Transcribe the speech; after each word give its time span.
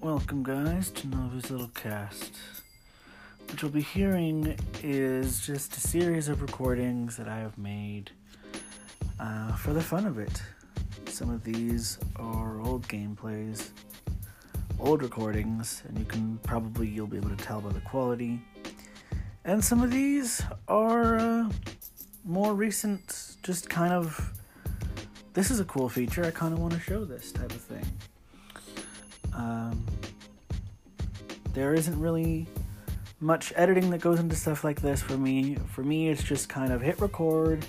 Welcome, 0.00 0.44
guys, 0.44 0.90
to 0.90 1.08
Novi's 1.08 1.50
Little 1.50 1.70
Cast. 1.74 2.36
What 3.48 3.60
you'll 3.60 3.72
be 3.72 3.80
hearing 3.80 4.56
is 4.80 5.44
just 5.44 5.76
a 5.76 5.80
series 5.80 6.28
of 6.28 6.40
recordings 6.40 7.16
that 7.16 7.26
I 7.26 7.38
have 7.38 7.58
made 7.58 8.12
uh, 9.18 9.56
for 9.56 9.72
the 9.72 9.80
fun 9.80 10.06
of 10.06 10.20
it. 10.20 10.40
Some 11.06 11.30
of 11.30 11.42
these 11.42 11.98
are 12.14 12.60
old 12.60 12.86
gameplays, 12.86 13.70
old 14.78 15.02
recordings, 15.02 15.82
and 15.88 15.98
you 15.98 16.04
can 16.04 16.38
probably 16.44 16.86
you'll 16.86 17.08
be 17.08 17.16
able 17.16 17.30
to 17.30 17.44
tell 17.44 17.60
by 17.60 17.72
the 17.72 17.80
quality. 17.80 18.40
And 19.44 19.64
some 19.64 19.82
of 19.82 19.90
these 19.90 20.40
are 20.68 21.16
uh, 21.16 21.50
more 22.24 22.54
recent, 22.54 23.36
just 23.42 23.68
kind 23.68 23.92
of. 23.92 24.32
This 25.34 25.50
is 25.50 25.58
a 25.58 25.64
cool 25.64 25.88
feature. 25.88 26.24
I 26.24 26.30
kind 26.30 26.52
of 26.52 26.60
want 26.60 26.74
to 26.74 26.80
show 26.80 27.04
this 27.04 27.32
type 27.32 27.50
of 27.50 27.60
thing. 27.60 27.84
Um, 29.38 29.86
there 31.54 31.72
isn't 31.72 31.98
really 31.98 32.46
much 33.20 33.52
editing 33.56 33.90
that 33.90 34.00
goes 34.00 34.20
into 34.20 34.36
stuff 34.36 34.64
like 34.64 34.80
this 34.80 35.00
for 35.00 35.16
me. 35.16 35.56
For 35.72 35.82
me, 35.82 36.08
it's 36.08 36.22
just 36.22 36.48
kind 36.48 36.72
of 36.72 36.82
hit 36.82 37.00
record. 37.00 37.64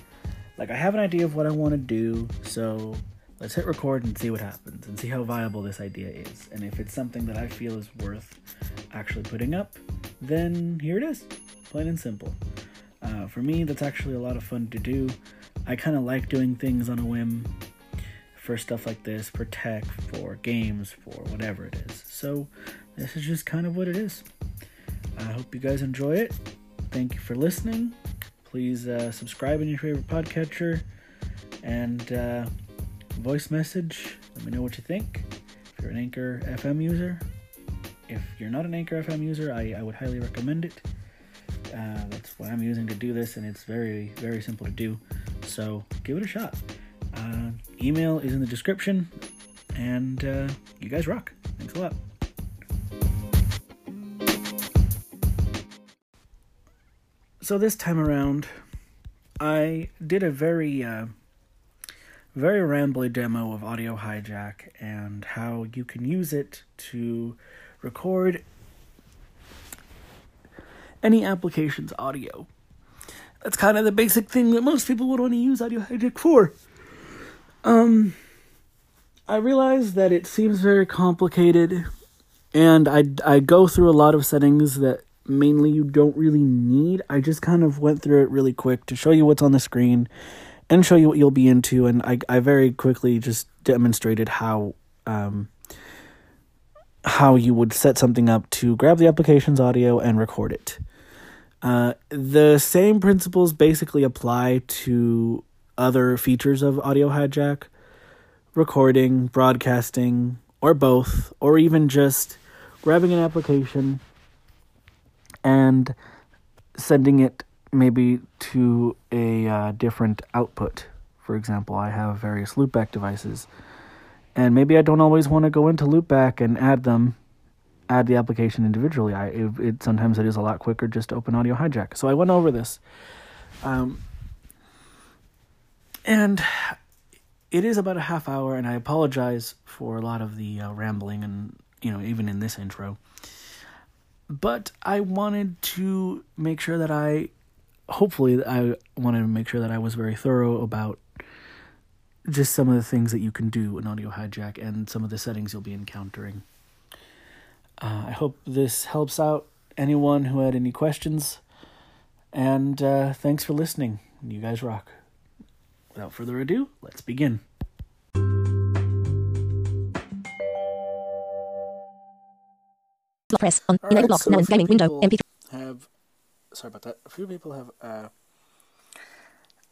Like, 0.57 0.71
I 0.71 0.75
have 0.75 0.93
an 0.93 0.99
idea 0.99 1.23
of 1.23 1.35
what 1.35 1.45
I 1.45 1.51
want 1.51 1.71
to 1.71 1.77
do, 1.77 2.27
so 2.43 2.95
let's 3.39 3.55
hit 3.55 3.65
record 3.65 4.03
and 4.03 4.17
see 4.17 4.29
what 4.29 4.41
happens 4.41 4.87
and 4.87 4.99
see 4.99 5.07
how 5.07 5.23
viable 5.23 5.61
this 5.61 5.79
idea 5.79 6.09
is. 6.09 6.49
And 6.51 6.63
if 6.63 6.79
it's 6.79 6.93
something 6.93 7.25
that 7.27 7.37
I 7.37 7.47
feel 7.47 7.77
is 7.77 7.89
worth 7.99 8.39
actually 8.93 9.23
putting 9.23 9.53
up, 9.55 9.73
then 10.21 10.79
here 10.81 10.97
it 10.97 11.03
is, 11.03 11.23
plain 11.65 11.87
and 11.87 11.99
simple. 11.99 12.33
Uh, 13.01 13.27
for 13.27 13.41
me, 13.41 13.63
that's 13.63 13.81
actually 13.81 14.15
a 14.15 14.19
lot 14.19 14.35
of 14.35 14.43
fun 14.43 14.67
to 14.71 14.79
do. 14.79 15.09
I 15.65 15.75
kind 15.75 15.95
of 15.95 16.03
like 16.03 16.29
doing 16.29 16.55
things 16.55 16.89
on 16.89 16.99
a 16.99 17.05
whim 17.05 17.45
for 18.49 18.57
stuff 18.57 18.87
like 18.87 19.03
this, 19.03 19.29
for 19.29 19.45
tech, 19.45 19.85
for 19.85 20.39
games, 20.41 20.91
for 20.91 21.21
whatever 21.29 21.65
it 21.67 21.75
is. 21.87 22.03
So, 22.07 22.47
this 22.95 23.15
is 23.15 23.21
just 23.21 23.45
kind 23.45 23.67
of 23.67 23.77
what 23.77 23.87
it 23.87 23.95
is. 23.95 24.23
I 25.19 25.23
hope 25.25 25.53
you 25.53 25.61
guys 25.61 25.83
enjoy 25.83 26.15
it. 26.15 26.33
Thank 26.89 27.13
you 27.13 27.19
for 27.19 27.35
listening. 27.35 27.93
Please 28.45 28.87
uh, 28.87 29.11
subscribe 29.11 29.61
in 29.61 29.69
your 29.69 29.77
favorite 29.77 30.07
podcatcher 30.07 30.81
and 31.61 32.11
uh, 32.11 32.47
voice 33.19 33.51
message. 33.51 34.17
Let 34.37 34.45
me 34.45 34.51
know 34.53 34.63
what 34.63 34.79
you 34.79 34.83
think. 34.83 35.21
If 35.77 35.83
you're 35.83 35.91
an 35.91 35.97
Anchor 35.97 36.41
FM 36.45 36.81
user, 36.81 37.19
if 38.07 38.23
you're 38.39 38.49
not 38.49 38.65
an 38.65 38.73
Anchor 38.73 39.03
FM 39.03 39.21
user, 39.21 39.53
I, 39.53 39.75
I 39.77 39.83
would 39.83 39.93
highly 39.93 40.19
recommend 40.19 40.65
it. 40.65 40.81
Uh, 41.67 42.01
that's 42.09 42.39
what 42.39 42.49
I'm 42.49 42.63
using 42.63 42.87
to 42.87 42.95
do 42.95 43.13
this, 43.13 43.37
and 43.37 43.45
it's 43.45 43.63
very, 43.63 44.07
very 44.15 44.41
simple 44.41 44.65
to 44.65 44.71
do. 44.71 44.99
So 45.43 45.85
give 46.03 46.17
it 46.17 46.23
a 46.23 46.27
shot. 46.27 46.55
Uh, 47.13 47.51
email 47.81 48.19
is 48.19 48.33
in 48.33 48.39
the 48.39 48.47
description, 48.47 49.09
and 49.75 50.23
uh, 50.23 50.47
you 50.79 50.89
guys 50.89 51.07
rock. 51.07 51.33
Thanks 51.57 51.73
a 51.73 51.79
lot. 51.79 51.93
So 57.41 57.57
this 57.57 57.75
time 57.75 57.99
around, 57.99 58.47
I 59.39 59.89
did 60.05 60.21
a 60.21 60.29
very, 60.29 60.83
uh, 60.83 61.07
very 62.35 62.59
rambly 62.59 63.11
demo 63.11 63.53
of 63.53 63.63
Audio 63.63 63.95
Hijack 63.95 64.69
and 64.79 65.25
how 65.25 65.65
you 65.73 65.83
can 65.83 66.05
use 66.05 66.31
it 66.31 66.63
to 66.77 67.35
record 67.81 68.43
any 71.01 71.25
application's 71.25 71.93
audio. 71.97 72.45
That's 73.43 73.57
kind 73.57 73.77
of 73.77 73.85
the 73.85 73.91
basic 73.91 74.29
thing 74.29 74.51
that 74.51 74.61
most 74.61 74.85
people 74.85 75.07
would 75.07 75.19
want 75.19 75.33
to 75.33 75.37
use 75.37 75.61
Audio 75.61 75.79
Hijack 75.79 76.17
for. 76.19 76.53
Um, 77.63 78.15
I 79.27 79.37
realize 79.37 79.93
that 79.93 80.11
it 80.11 80.25
seems 80.25 80.61
very 80.61 80.85
complicated, 80.85 81.85
and 82.53 82.87
I 82.87 83.03
I 83.25 83.39
go 83.39 83.67
through 83.67 83.89
a 83.89 83.91
lot 83.91 84.15
of 84.15 84.25
settings 84.25 84.79
that 84.79 85.01
mainly 85.27 85.69
you 85.69 85.83
don't 85.83 86.15
really 86.17 86.43
need. 86.43 87.01
I 87.09 87.19
just 87.19 87.41
kind 87.41 87.63
of 87.63 87.79
went 87.79 88.01
through 88.01 88.23
it 88.23 88.29
really 88.29 88.53
quick 88.53 88.85
to 88.87 88.95
show 88.95 89.11
you 89.11 89.25
what's 89.25 89.41
on 89.41 89.51
the 89.51 89.59
screen 89.59 90.07
and 90.69 90.85
show 90.85 90.95
you 90.95 91.09
what 91.09 91.17
you'll 91.17 91.31
be 91.31 91.47
into, 91.47 91.85
and 91.85 92.01
I 92.03 92.19
I 92.27 92.39
very 92.39 92.71
quickly 92.71 93.19
just 93.19 93.47
demonstrated 93.63 94.29
how 94.29 94.75
um 95.05 95.49
how 97.05 97.35
you 97.35 97.53
would 97.53 97.73
set 97.73 97.97
something 97.97 98.29
up 98.29 98.49
to 98.49 98.75
grab 98.75 98.97
the 98.97 99.07
application's 99.07 99.59
audio 99.59 99.99
and 99.99 100.17
record 100.17 100.51
it. 100.51 100.79
Uh, 101.61 101.93
the 102.09 102.57
same 102.57 102.99
principles 102.99 103.51
basically 103.53 104.03
apply 104.03 104.61
to 104.67 105.43
other 105.79 106.17
features 106.17 106.61
of 106.61 106.79
Audio 106.81 107.09
Hijack 107.09 107.63
recording, 108.53 109.27
broadcasting, 109.27 110.37
or 110.61 110.73
both, 110.73 111.33
or 111.39 111.57
even 111.57 111.87
just 111.87 112.37
grabbing 112.81 113.13
an 113.13 113.19
application 113.19 113.99
and 115.43 115.95
sending 116.75 117.19
it 117.19 117.43
maybe 117.71 118.19
to 118.39 118.95
a 119.11 119.47
uh, 119.47 119.71
different 119.71 120.21
output. 120.33 120.87
For 121.23 121.35
example, 121.35 121.75
I 121.75 121.91
have 121.91 122.17
various 122.17 122.55
loopback 122.55 122.91
devices, 122.91 123.47
and 124.35 124.53
maybe 124.53 124.77
I 124.77 124.81
don't 124.81 125.01
always 125.01 125.27
want 125.27 125.43
to 125.43 125.49
go 125.49 125.67
into 125.67 125.85
loopback 125.85 126.43
and 126.43 126.57
add 126.57 126.83
them 126.83 127.15
add 127.89 128.05
the 128.05 128.15
application 128.15 128.65
individually. 128.65 129.13
I 129.13 129.27
it, 129.27 129.59
it, 129.59 129.83
sometimes 129.83 130.19
it 130.19 130.25
is 130.25 130.35
a 130.35 130.41
lot 130.41 130.59
quicker 130.59 130.87
just 130.87 131.09
to 131.09 131.15
open 131.15 131.35
Audio 131.35 131.55
Hijack. 131.55 131.97
So 131.97 132.07
I 132.07 132.13
went 132.13 132.29
over 132.31 132.51
this, 132.51 132.79
um, 133.63 134.01
and 136.09 136.43
it 137.51 137.63
is 137.63 137.77
about 137.77 137.95
a 137.95 138.01
half 138.01 138.27
hour. 138.27 138.55
And 138.55 138.67
I 138.67 138.73
apologize 138.73 139.55
for 139.63 139.97
a 139.97 140.01
lot 140.01 140.21
of 140.21 140.35
the 140.35 140.59
uh, 140.59 140.73
rambling 140.73 141.23
and 141.23 141.55
you 141.81 141.91
know 141.91 142.01
even 142.01 142.27
in 142.27 142.39
this 142.39 142.59
intro. 142.59 142.97
But 144.29 144.71
I 144.83 144.99
wanted 144.99 145.61
to 145.61 146.23
make 146.37 146.59
sure 146.59 146.77
that 146.77 146.91
I, 146.91 147.29
hopefully, 147.87 148.43
I 148.45 148.75
wanted 148.95 149.21
to 149.21 149.27
make 149.27 149.47
sure 149.47 149.61
that 149.61 149.71
I 149.71 149.79
was 149.79 149.95
very 149.95 150.15
thorough 150.15 150.61
about 150.61 150.99
just 152.29 152.53
some 152.53 152.69
of 152.69 152.75
the 152.75 152.83
things 152.83 153.11
that 153.11 153.19
you 153.19 153.31
can 153.31 153.49
do 153.49 153.79
in 153.79 153.87
Audio 153.87 154.11
Hijack 154.11 154.61
and 154.61 154.87
some 154.87 155.03
of 155.03 155.09
the 155.09 155.17
settings 155.17 155.53
you'll 155.53 155.63
be 155.63 155.73
encountering. 155.73 156.43
Uh, 157.81 158.03
I 158.07 158.11
hope 158.11 158.37
this 158.45 158.85
helps 158.85 159.19
out 159.19 159.47
anyone 159.77 160.25
who 160.25 160.41
had 160.41 160.53
any 160.53 160.71
questions. 160.71 161.39
And 162.31 162.83
uh, 162.83 163.13
thanks 163.13 163.43
for 163.43 163.53
listening. 163.53 163.99
You 164.21 164.41
guys 164.41 164.61
rock. 164.61 164.91
Without 165.99 166.13
further 166.13 166.39
ado, 166.39 166.69
let's 166.81 167.01
begin. 167.01 167.41
press 173.37 173.59
on 173.67 173.77
All 173.83 173.89
enable 173.89 174.03
right, 174.03 174.07
block 174.07 174.21
so 174.21 174.29
now 174.29 174.39
gaming 174.39 174.67
window 174.67 175.01
MP3 175.01 175.19
Have 175.51 175.89
sorry 176.53 176.69
about 176.69 176.83
that. 176.83 176.99
A 177.05 177.09
few 177.09 177.27
people 177.27 177.51
have 177.51 177.71
uh, 177.81 178.07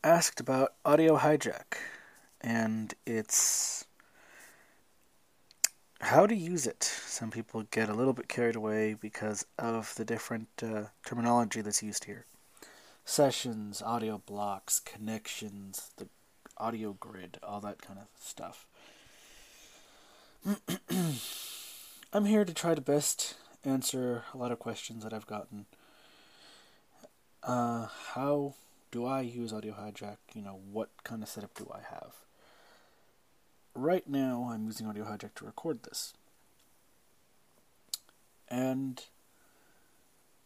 asked 0.04 0.42
about 0.42 0.74
Audio 0.84 1.18
Hijack 1.18 1.78
and 2.42 2.94
its 3.06 3.86
how 6.02 6.28
to 6.28 6.36
use 6.36 6.68
it. 6.68 6.84
Some 6.84 7.32
people 7.32 7.64
get 7.72 7.88
a 7.88 7.94
little 7.94 8.12
bit 8.12 8.28
carried 8.28 8.58
away 8.58 8.96
because 9.00 9.46
of 9.58 9.96
the 9.96 10.04
different 10.04 10.50
uh, 10.62 10.88
terminology 11.06 11.62
that's 11.62 11.82
used 11.82 12.04
here. 12.04 12.26
Sessions, 13.06 13.82
audio 13.82 14.22
blocks, 14.26 14.82
connections, 14.82 15.92
the 15.96 16.10
audio 16.58 16.96
grid, 17.00 17.38
all 17.44 17.62
that 17.62 17.82
kind 17.82 18.00
of 18.00 18.08
stuff. 18.20 18.68
I'm 22.14 22.26
here 22.26 22.46
to 22.46 22.54
try 22.54 22.76
to 22.76 22.82
best 22.82 23.36
answer 23.66 24.24
a 24.34 24.38
lot 24.38 24.52
of 24.52 24.60
questions 24.60 25.04
that 25.04 25.14
I've 25.14 25.28
gotten. 25.28 25.66
Uh, 27.44 27.88
how 28.14 28.56
do 28.92 29.06
I 29.06 29.22
use 29.22 29.54
Audio 29.54 29.74
Hijack? 29.74 30.18
You 30.34 30.42
know, 30.42 30.60
what 30.72 30.90
kind 31.04 31.22
of 31.22 31.30
setup 31.30 31.54
do 31.54 31.70
I 31.74 31.80
have? 31.94 32.14
Right 33.74 34.08
now, 34.08 34.50
I'm 34.52 34.66
using 34.66 34.88
Audio 34.88 35.06
Hijack 35.06 35.36
to 35.36 35.46
record 35.46 35.84
this. 35.84 36.14
And 38.50 39.04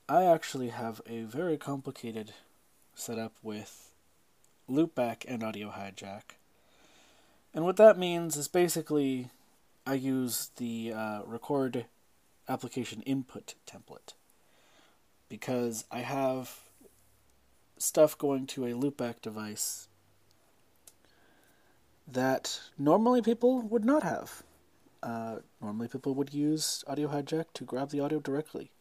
I 0.10 0.26
actually 0.26 0.70
have 0.70 1.02
a 1.08 1.22
very 1.22 1.58
complicated 1.58 2.34
setup 2.96 3.34
with 3.42 3.91
Loopback 4.72 5.26
and 5.28 5.44
Audio 5.44 5.70
Hijack. 5.70 6.38
And 7.54 7.66
what 7.66 7.78
that 7.78 7.98
means 7.98 8.38
is 8.38 8.48
basically 8.48 9.30
I 9.86 9.96
use 9.96 10.52
the 10.58 10.94
uh, 10.94 11.22
record 11.26 11.86
application 12.48 13.02
input 13.02 13.56
template 13.68 14.14
because 15.28 15.86
I 15.92 16.00
have 16.00 16.60
stuff 17.78 18.18
going 18.18 18.48
to 18.48 18.66
a 18.66 18.72
loopback 18.72 19.22
device 19.22 19.88
that 22.08 22.60
normally 22.78 23.22
people 23.22 23.62
would 23.62 23.86
not 23.86 24.04
have. 24.04 24.44
Uh, 25.04 25.38
normally 25.62 25.88
people 25.88 26.14
would 26.14 26.34
use 26.34 26.84
Audio 26.88 27.08
Hijack 27.08 27.46
to 27.56 27.64
grab 27.64 27.90
the 27.90 28.00
audio 28.00 28.20
directly. 28.20 28.72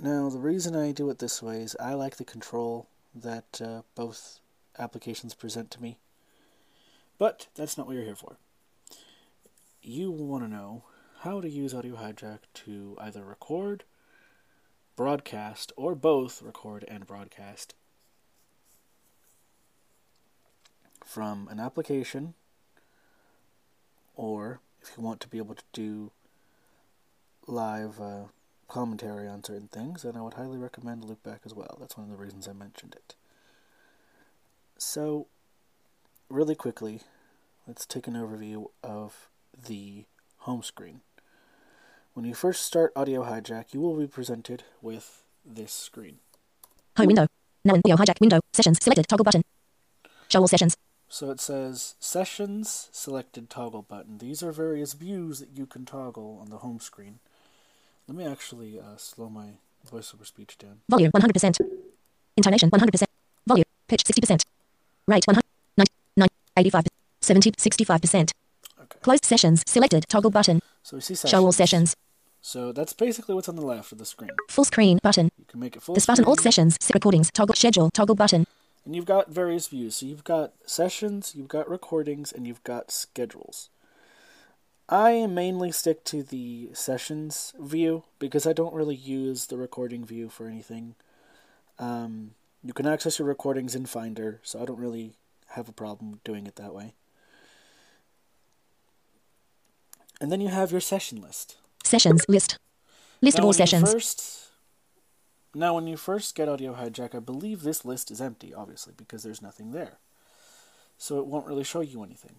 Now, 0.00 0.30
the 0.30 0.38
reason 0.38 0.74
I 0.74 0.92
do 0.92 1.10
it 1.10 1.18
this 1.18 1.42
way 1.42 1.60
is 1.60 1.76
I 1.78 1.94
like 1.94 2.16
the 2.16 2.24
control 2.24 2.88
that 3.14 3.60
uh, 3.60 3.82
both 3.94 4.40
applications 4.78 5.34
present 5.34 5.70
to 5.72 5.82
me. 5.82 5.98
But 7.18 7.48
that's 7.54 7.76
not 7.76 7.86
what 7.86 7.94
you're 7.94 8.04
here 8.04 8.16
for. 8.16 8.38
You 9.82 10.10
want 10.10 10.44
to 10.44 10.50
know 10.50 10.84
how 11.20 11.40
to 11.40 11.48
use 11.48 11.74
Audio 11.74 11.96
Hijack 11.96 12.38
to 12.54 12.96
either 13.00 13.24
record, 13.24 13.84
broadcast, 14.96 15.72
or 15.76 15.94
both 15.94 16.42
record 16.42 16.84
and 16.88 17.06
broadcast 17.06 17.74
from 21.04 21.48
an 21.50 21.60
application, 21.60 22.34
or 24.14 24.60
if 24.80 24.92
you 24.96 25.02
want 25.02 25.20
to 25.20 25.28
be 25.28 25.38
able 25.38 25.54
to 25.54 25.64
do 25.72 26.10
live 27.46 28.00
uh, 28.00 28.24
commentary 28.72 29.28
on 29.28 29.44
certain 29.44 29.68
things, 29.68 30.02
and 30.02 30.16
I 30.16 30.22
would 30.22 30.34
highly 30.34 30.56
recommend 30.56 31.04
Loopback 31.04 31.40
as 31.44 31.52
well. 31.52 31.76
That's 31.78 31.98
one 31.98 32.10
of 32.10 32.10
the 32.10 32.22
reasons 32.22 32.48
I 32.48 32.54
mentioned 32.54 32.94
it. 32.94 33.14
So, 34.78 35.26
really 36.30 36.54
quickly, 36.54 37.02
let's 37.68 37.84
take 37.84 38.06
an 38.06 38.14
overview 38.14 38.70
of 38.82 39.28
the 39.68 40.06
home 40.38 40.62
screen. 40.62 41.02
When 42.14 42.24
you 42.24 42.34
first 42.34 42.62
start 42.62 42.92
Audio 42.96 43.24
Hijack, 43.24 43.74
you 43.74 43.80
will 43.80 43.96
be 43.96 44.06
presented 44.06 44.64
with 44.80 45.22
this 45.44 45.72
screen. 45.72 46.20
Home 46.96 47.08
window. 47.08 47.26
Now 47.66 47.74
in 47.74 47.82
Audio 47.84 47.96
Hijack 47.96 48.20
window. 48.20 48.40
Sessions 48.54 48.78
selected. 48.82 49.06
Toggle 49.06 49.24
button. 49.24 49.42
Show 50.28 50.40
all 50.40 50.48
sessions. 50.48 50.76
So 51.08 51.30
it 51.30 51.40
says 51.40 51.94
Sessions 52.00 52.88
selected 52.90 53.50
toggle 53.50 53.82
button. 53.82 54.16
These 54.16 54.42
are 54.42 54.50
various 54.50 54.94
views 54.94 55.40
that 55.40 55.50
you 55.54 55.66
can 55.66 55.84
toggle 55.84 56.38
on 56.40 56.48
the 56.48 56.58
home 56.58 56.80
screen. 56.80 57.18
Let 58.08 58.16
me 58.16 58.26
actually 58.26 58.78
uh, 58.78 58.96
slow 58.96 59.28
my 59.28 59.58
voiceover 59.90 60.26
speech 60.26 60.58
down. 60.58 60.80
Volume 60.88 61.12
100%. 61.12 61.60
Intonation 62.36 62.70
100%. 62.70 63.04
Volume. 63.46 63.64
Pitch 63.88 64.04
60%. 64.04 64.42
Rate 65.06 65.24
100. 65.26 65.42
90, 66.16 66.34
85. 66.56 66.84
70. 67.20 67.52
65%. 67.52 68.30
Okay. 68.80 68.98
Closed 69.02 69.24
sessions. 69.24 69.62
Selected. 69.66 70.04
Toggle 70.08 70.30
button. 70.30 70.60
So 70.82 70.96
we 70.96 71.00
see 71.00 71.14
sessions. 71.14 71.30
Show 71.30 71.44
all 71.44 71.52
sessions. 71.52 71.96
So 72.40 72.72
that's 72.72 72.92
basically 72.92 73.36
what's 73.36 73.48
on 73.48 73.56
the 73.56 73.64
left 73.64 73.92
of 73.92 73.98
the 73.98 74.04
screen. 74.04 74.30
Full 74.50 74.64
screen 74.64 74.98
button. 75.02 75.30
You 75.38 75.44
can 75.46 75.60
make 75.60 75.76
it 75.76 75.82
full 75.82 75.94
This 75.94 76.06
button. 76.06 76.24
All 76.24 76.36
sessions. 76.36 76.76
Recordings. 76.92 77.30
Toggle 77.30 77.54
schedule. 77.54 77.90
Toggle 77.90 78.16
button. 78.16 78.46
And 78.84 78.96
you've 78.96 79.06
got 79.06 79.30
various 79.30 79.68
views. 79.68 79.96
So 79.96 80.06
you've 80.06 80.24
got 80.24 80.54
sessions, 80.66 81.34
you've 81.36 81.48
got 81.48 81.70
recordings, 81.70 82.32
and 82.32 82.46
you've 82.48 82.64
got 82.64 82.90
schedules. 82.90 83.68
I 84.88 85.26
mainly 85.26 85.72
stick 85.72 86.04
to 86.04 86.22
the 86.22 86.70
sessions 86.74 87.54
view 87.58 88.04
because 88.18 88.46
I 88.46 88.52
don't 88.52 88.74
really 88.74 88.94
use 88.94 89.46
the 89.46 89.56
recording 89.56 90.04
view 90.04 90.28
for 90.28 90.46
anything. 90.46 90.94
Um, 91.78 92.32
you 92.62 92.72
can 92.72 92.86
access 92.86 93.18
your 93.18 93.28
recordings 93.28 93.74
in 93.74 93.86
Finder, 93.86 94.40
so 94.42 94.60
I 94.60 94.64
don't 94.64 94.78
really 94.78 95.14
have 95.48 95.68
a 95.68 95.72
problem 95.72 96.20
doing 96.24 96.46
it 96.46 96.56
that 96.56 96.74
way. 96.74 96.94
And 100.20 100.30
then 100.30 100.40
you 100.40 100.48
have 100.48 100.70
your 100.70 100.80
session 100.80 101.20
list. 101.20 101.56
Sessions 101.84 102.24
list. 102.28 102.58
List 103.20 103.38
Now, 103.38 103.42
of 103.42 103.46
all 103.46 103.52
sessions. 103.52 103.90
First, 103.90 104.42
now, 105.54 105.74
when 105.74 105.86
you 105.86 105.96
first 105.96 106.34
get 106.34 106.48
Audio 106.48 106.74
Hijack, 106.74 107.14
I 107.14 107.18
believe 107.18 107.62
this 107.62 107.84
list 107.84 108.10
is 108.10 108.20
empty, 108.20 108.54
obviously, 108.54 108.94
because 108.96 109.22
there's 109.22 109.42
nothing 109.42 109.72
there. 109.72 109.98
So 110.96 111.18
it 111.18 111.26
won't 111.26 111.46
really 111.46 111.64
show 111.64 111.80
you 111.80 112.02
anything. 112.02 112.36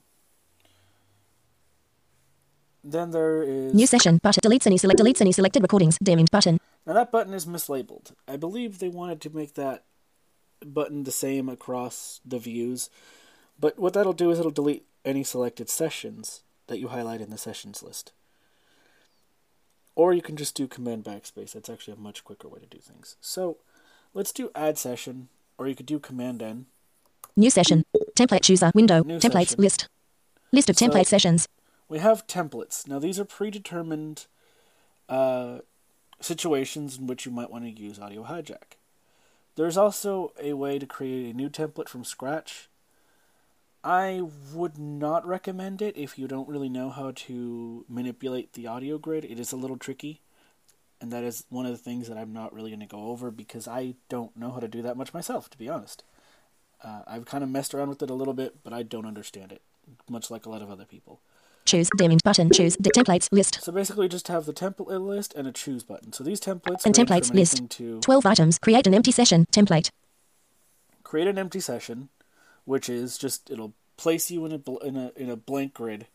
Then 2.83 3.12
there 3.12 3.44
is. 3.44 3.74
New 3.74 3.88
session 3.88 4.18
button. 4.18 4.41
Deletes 4.41 4.68
any 4.68 4.77
select. 4.77 5.00
Deletes 5.00 5.21
any 5.21 5.31
selected 5.31 5.62
recordings. 5.62 5.97
Dimmed 6.00 6.30
button. 6.31 6.59
Now, 6.85 6.94
that 6.94 7.12
button 7.12 7.33
is 7.33 7.45
mislabeled. 7.45 8.12
I 8.27 8.35
believe 8.35 8.80
they 8.80 8.89
wanted 8.89 9.21
to 9.21 9.30
make 9.30 9.53
that 9.53 9.85
button 10.65 11.03
the 11.03 11.12
same 11.12 11.47
across 11.47 12.19
the 12.25 12.39
views. 12.39 12.89
But 13.59 13.80
what 13.80 13.94
that'll 13.94 14.12
do 14.13 14.31
is 14.31 14.39
it'll 14.39 14.51
delete 14.51 14.85
any 15.06 15.24
selected 15.24 15.69
sessions 15.69 16.41
that 16.68 16.80
you 16.80 16.89
highlight 16.89 17.21
in 17.21 17.30
the 17.30 17.38
sessions 17.38 17.81
list. 17.83 18.12
Or 19.95 20.13
you 20.13 20.21
can 20.21 20.35
just 20.35 20.56
do 20.56 20.68
command 20.68 21.03
backspace. 21.03 21.53
That's 21.53 21.69
actually 21.69 21.94
a 21.94 22.00
much 22.00 22.24
quicker 22.24 22.47
way 22.47 22.59
to 22.59 22.65
do 22.65 22.80
things. 22.80 23.15
So 23.21 23.57
let's 24.13 24.31
do 24.33 24.50
add 24.56 24.77
session, 24.77 25.30
or 25.57 25.68
you 25.68 25.75
could 25.75 25.85
do 25.85 26.00
command 26.00 26.41
N. 26.41 26.65
New 27.38 27.50
session. 27.50 27.83
Template 28.15 28.41
chooser. 28.44 28.71
Window. 28.74 29.03
New 29.03 29.19
Templates 29.19 29.50
session. 29.50 29.62
list. 29.62 29.88
List 30.51 30.69
of 30.69 30.77
So- 30.77 30.88
template 30.88 31.06
sessions. 31.07 31.47
We 31.89 32.00
have 32.00 32.27
templates. 32.27 32.88
Now 32.88 33.00
these 33.00 33.19
are 33.19 33.25
predetermined 33.25 34.25
uh, 35.09 35.59
situations 36.19 36.97
in 36.97 37.07
which 37.07 37.25
you 37.25 37.31
might 37.31 37.51
want 37.51 37.65
to 37.65 37.69
use 37.69 38.00
Audio 38.00 38.24
Hijack. 38.24 38.77
There's 39.56 39.77
also 39.77 40.33
a 40.41 40.53
way 40.53 40.80
to 40.80 40.85
create 40.85 41.31
a 41.31 41.38
new 41.38 41.50
template 41.50 41.88
from 41.88 42.03
scratch. 42.03 42.69
I 43.83 44.24
would 44.53 44.77
not 44.77 45.27
recommend 45.27 45.81
it 45.81 45.97
if 45.97 46.18
you 46.18 46.27
don't 46.27 46.47
really 46.47 46.69
know 46.69 46.89
how 46.89 47.12
to 47.12 47.85
manipulate 47.89 48.53
the 48.53 48.65
audio 48.65 48.97
grid. 48.97 49.25
It 49.25 49.39
is 49.39 49.51
a 49.51 49.57
little 49.57 49.77
tricky, 49.77 50.21
and 51.01 51.12
that 51.12 51.24
is 51.24 51.44
one 51.50 51.65
of 51.65 51.74
the 51.74 51.77
things 51.77 52.07
that 52.07 52.18
I'm 52.18 52.31
not 52.31 52.53
really 52.53 52.71
going 52.71 52.80
to 52.80 52.85
go 52.85 53.07
over 53.07 53.30
because 53.30 53.68
I 53.68 53.95
don't 54.07 54.35
know 54.38 54.51
how 54.51 54.59
to 54.59 54.69
do 54.69 54.81
that 54.81 54.95
much 54.95 55.13
myself, 55.13 55.50
to 55.50 55.57
be 55.57 55.68
honest. 55.68 56.03
Uh, 56.81 57.01
I've 57.06 57.25
kind 57.25 57.44
of 57.44 57.50
messed 57.50 57.74
around 57.74 57.89
with 57.89 58.01
it 58.01 58.09
a 58.09 58.15
little 58.15 58.33
bit, 58.33 58.63
but 58.63 58.74
I 58.74 58.83
don't 58.83 59.06
understand 59.06 59.51
it, 59.51 59.62
much 60.09 60.31
like 60.31 60.45
a 60.45 60.50
lot 60.50 60.62
of 60.62 60.71
other 60.71 60.85
people. 60.85 61.19
Choose 61.65 61.89
dimmed 61.98 62.21
button. 62.24 62.50
Choose 62.51 62.75
the 62.77 62.92
templates 62.92 63.30
list. 63.31 63.63
So 63.63 63.71
basically, 63.71 64.07
just 64.10 64.27
have 64.27 64.45
the 64.45 64.54
template 64.54 65.01
list 65.06 65.33
and 65.36 65.48
a 65.48 65.51
choose 65.51 65.83
button. 65.83 66.12
So 66.13 66.24
these 66.24 66.39
templates 66.42 66.86
And 66.86 66.94
templates 66.94 67.33
list. 67.33 67.69
to 67.71 68.00
12 68.01 68.25
items. 68.25 68.60
Create 68.60 68.86
an 68.88 68.94
empty 68.94 69.12
session. 69.12 69.45
Template. 69.51 69.89
create 71.04 71.27
an 71.27 71.38
empty 71.38 71.60
session, 71.60 72.10
which 72.65 72.89
is 72.89 73.18
just 73.18 73.50
it'll 73.51 73.74
place 73.98 74.31
you 74.31 74.45
in 74.45 74.51
a 74.51 74.57
bl- 74.57 74.77
in 74.80 74.98
a 74.98 75.12
in 75.15 75.30
a 75.30 75.36
blank 75.36 75.74
grid, 75.75 76.07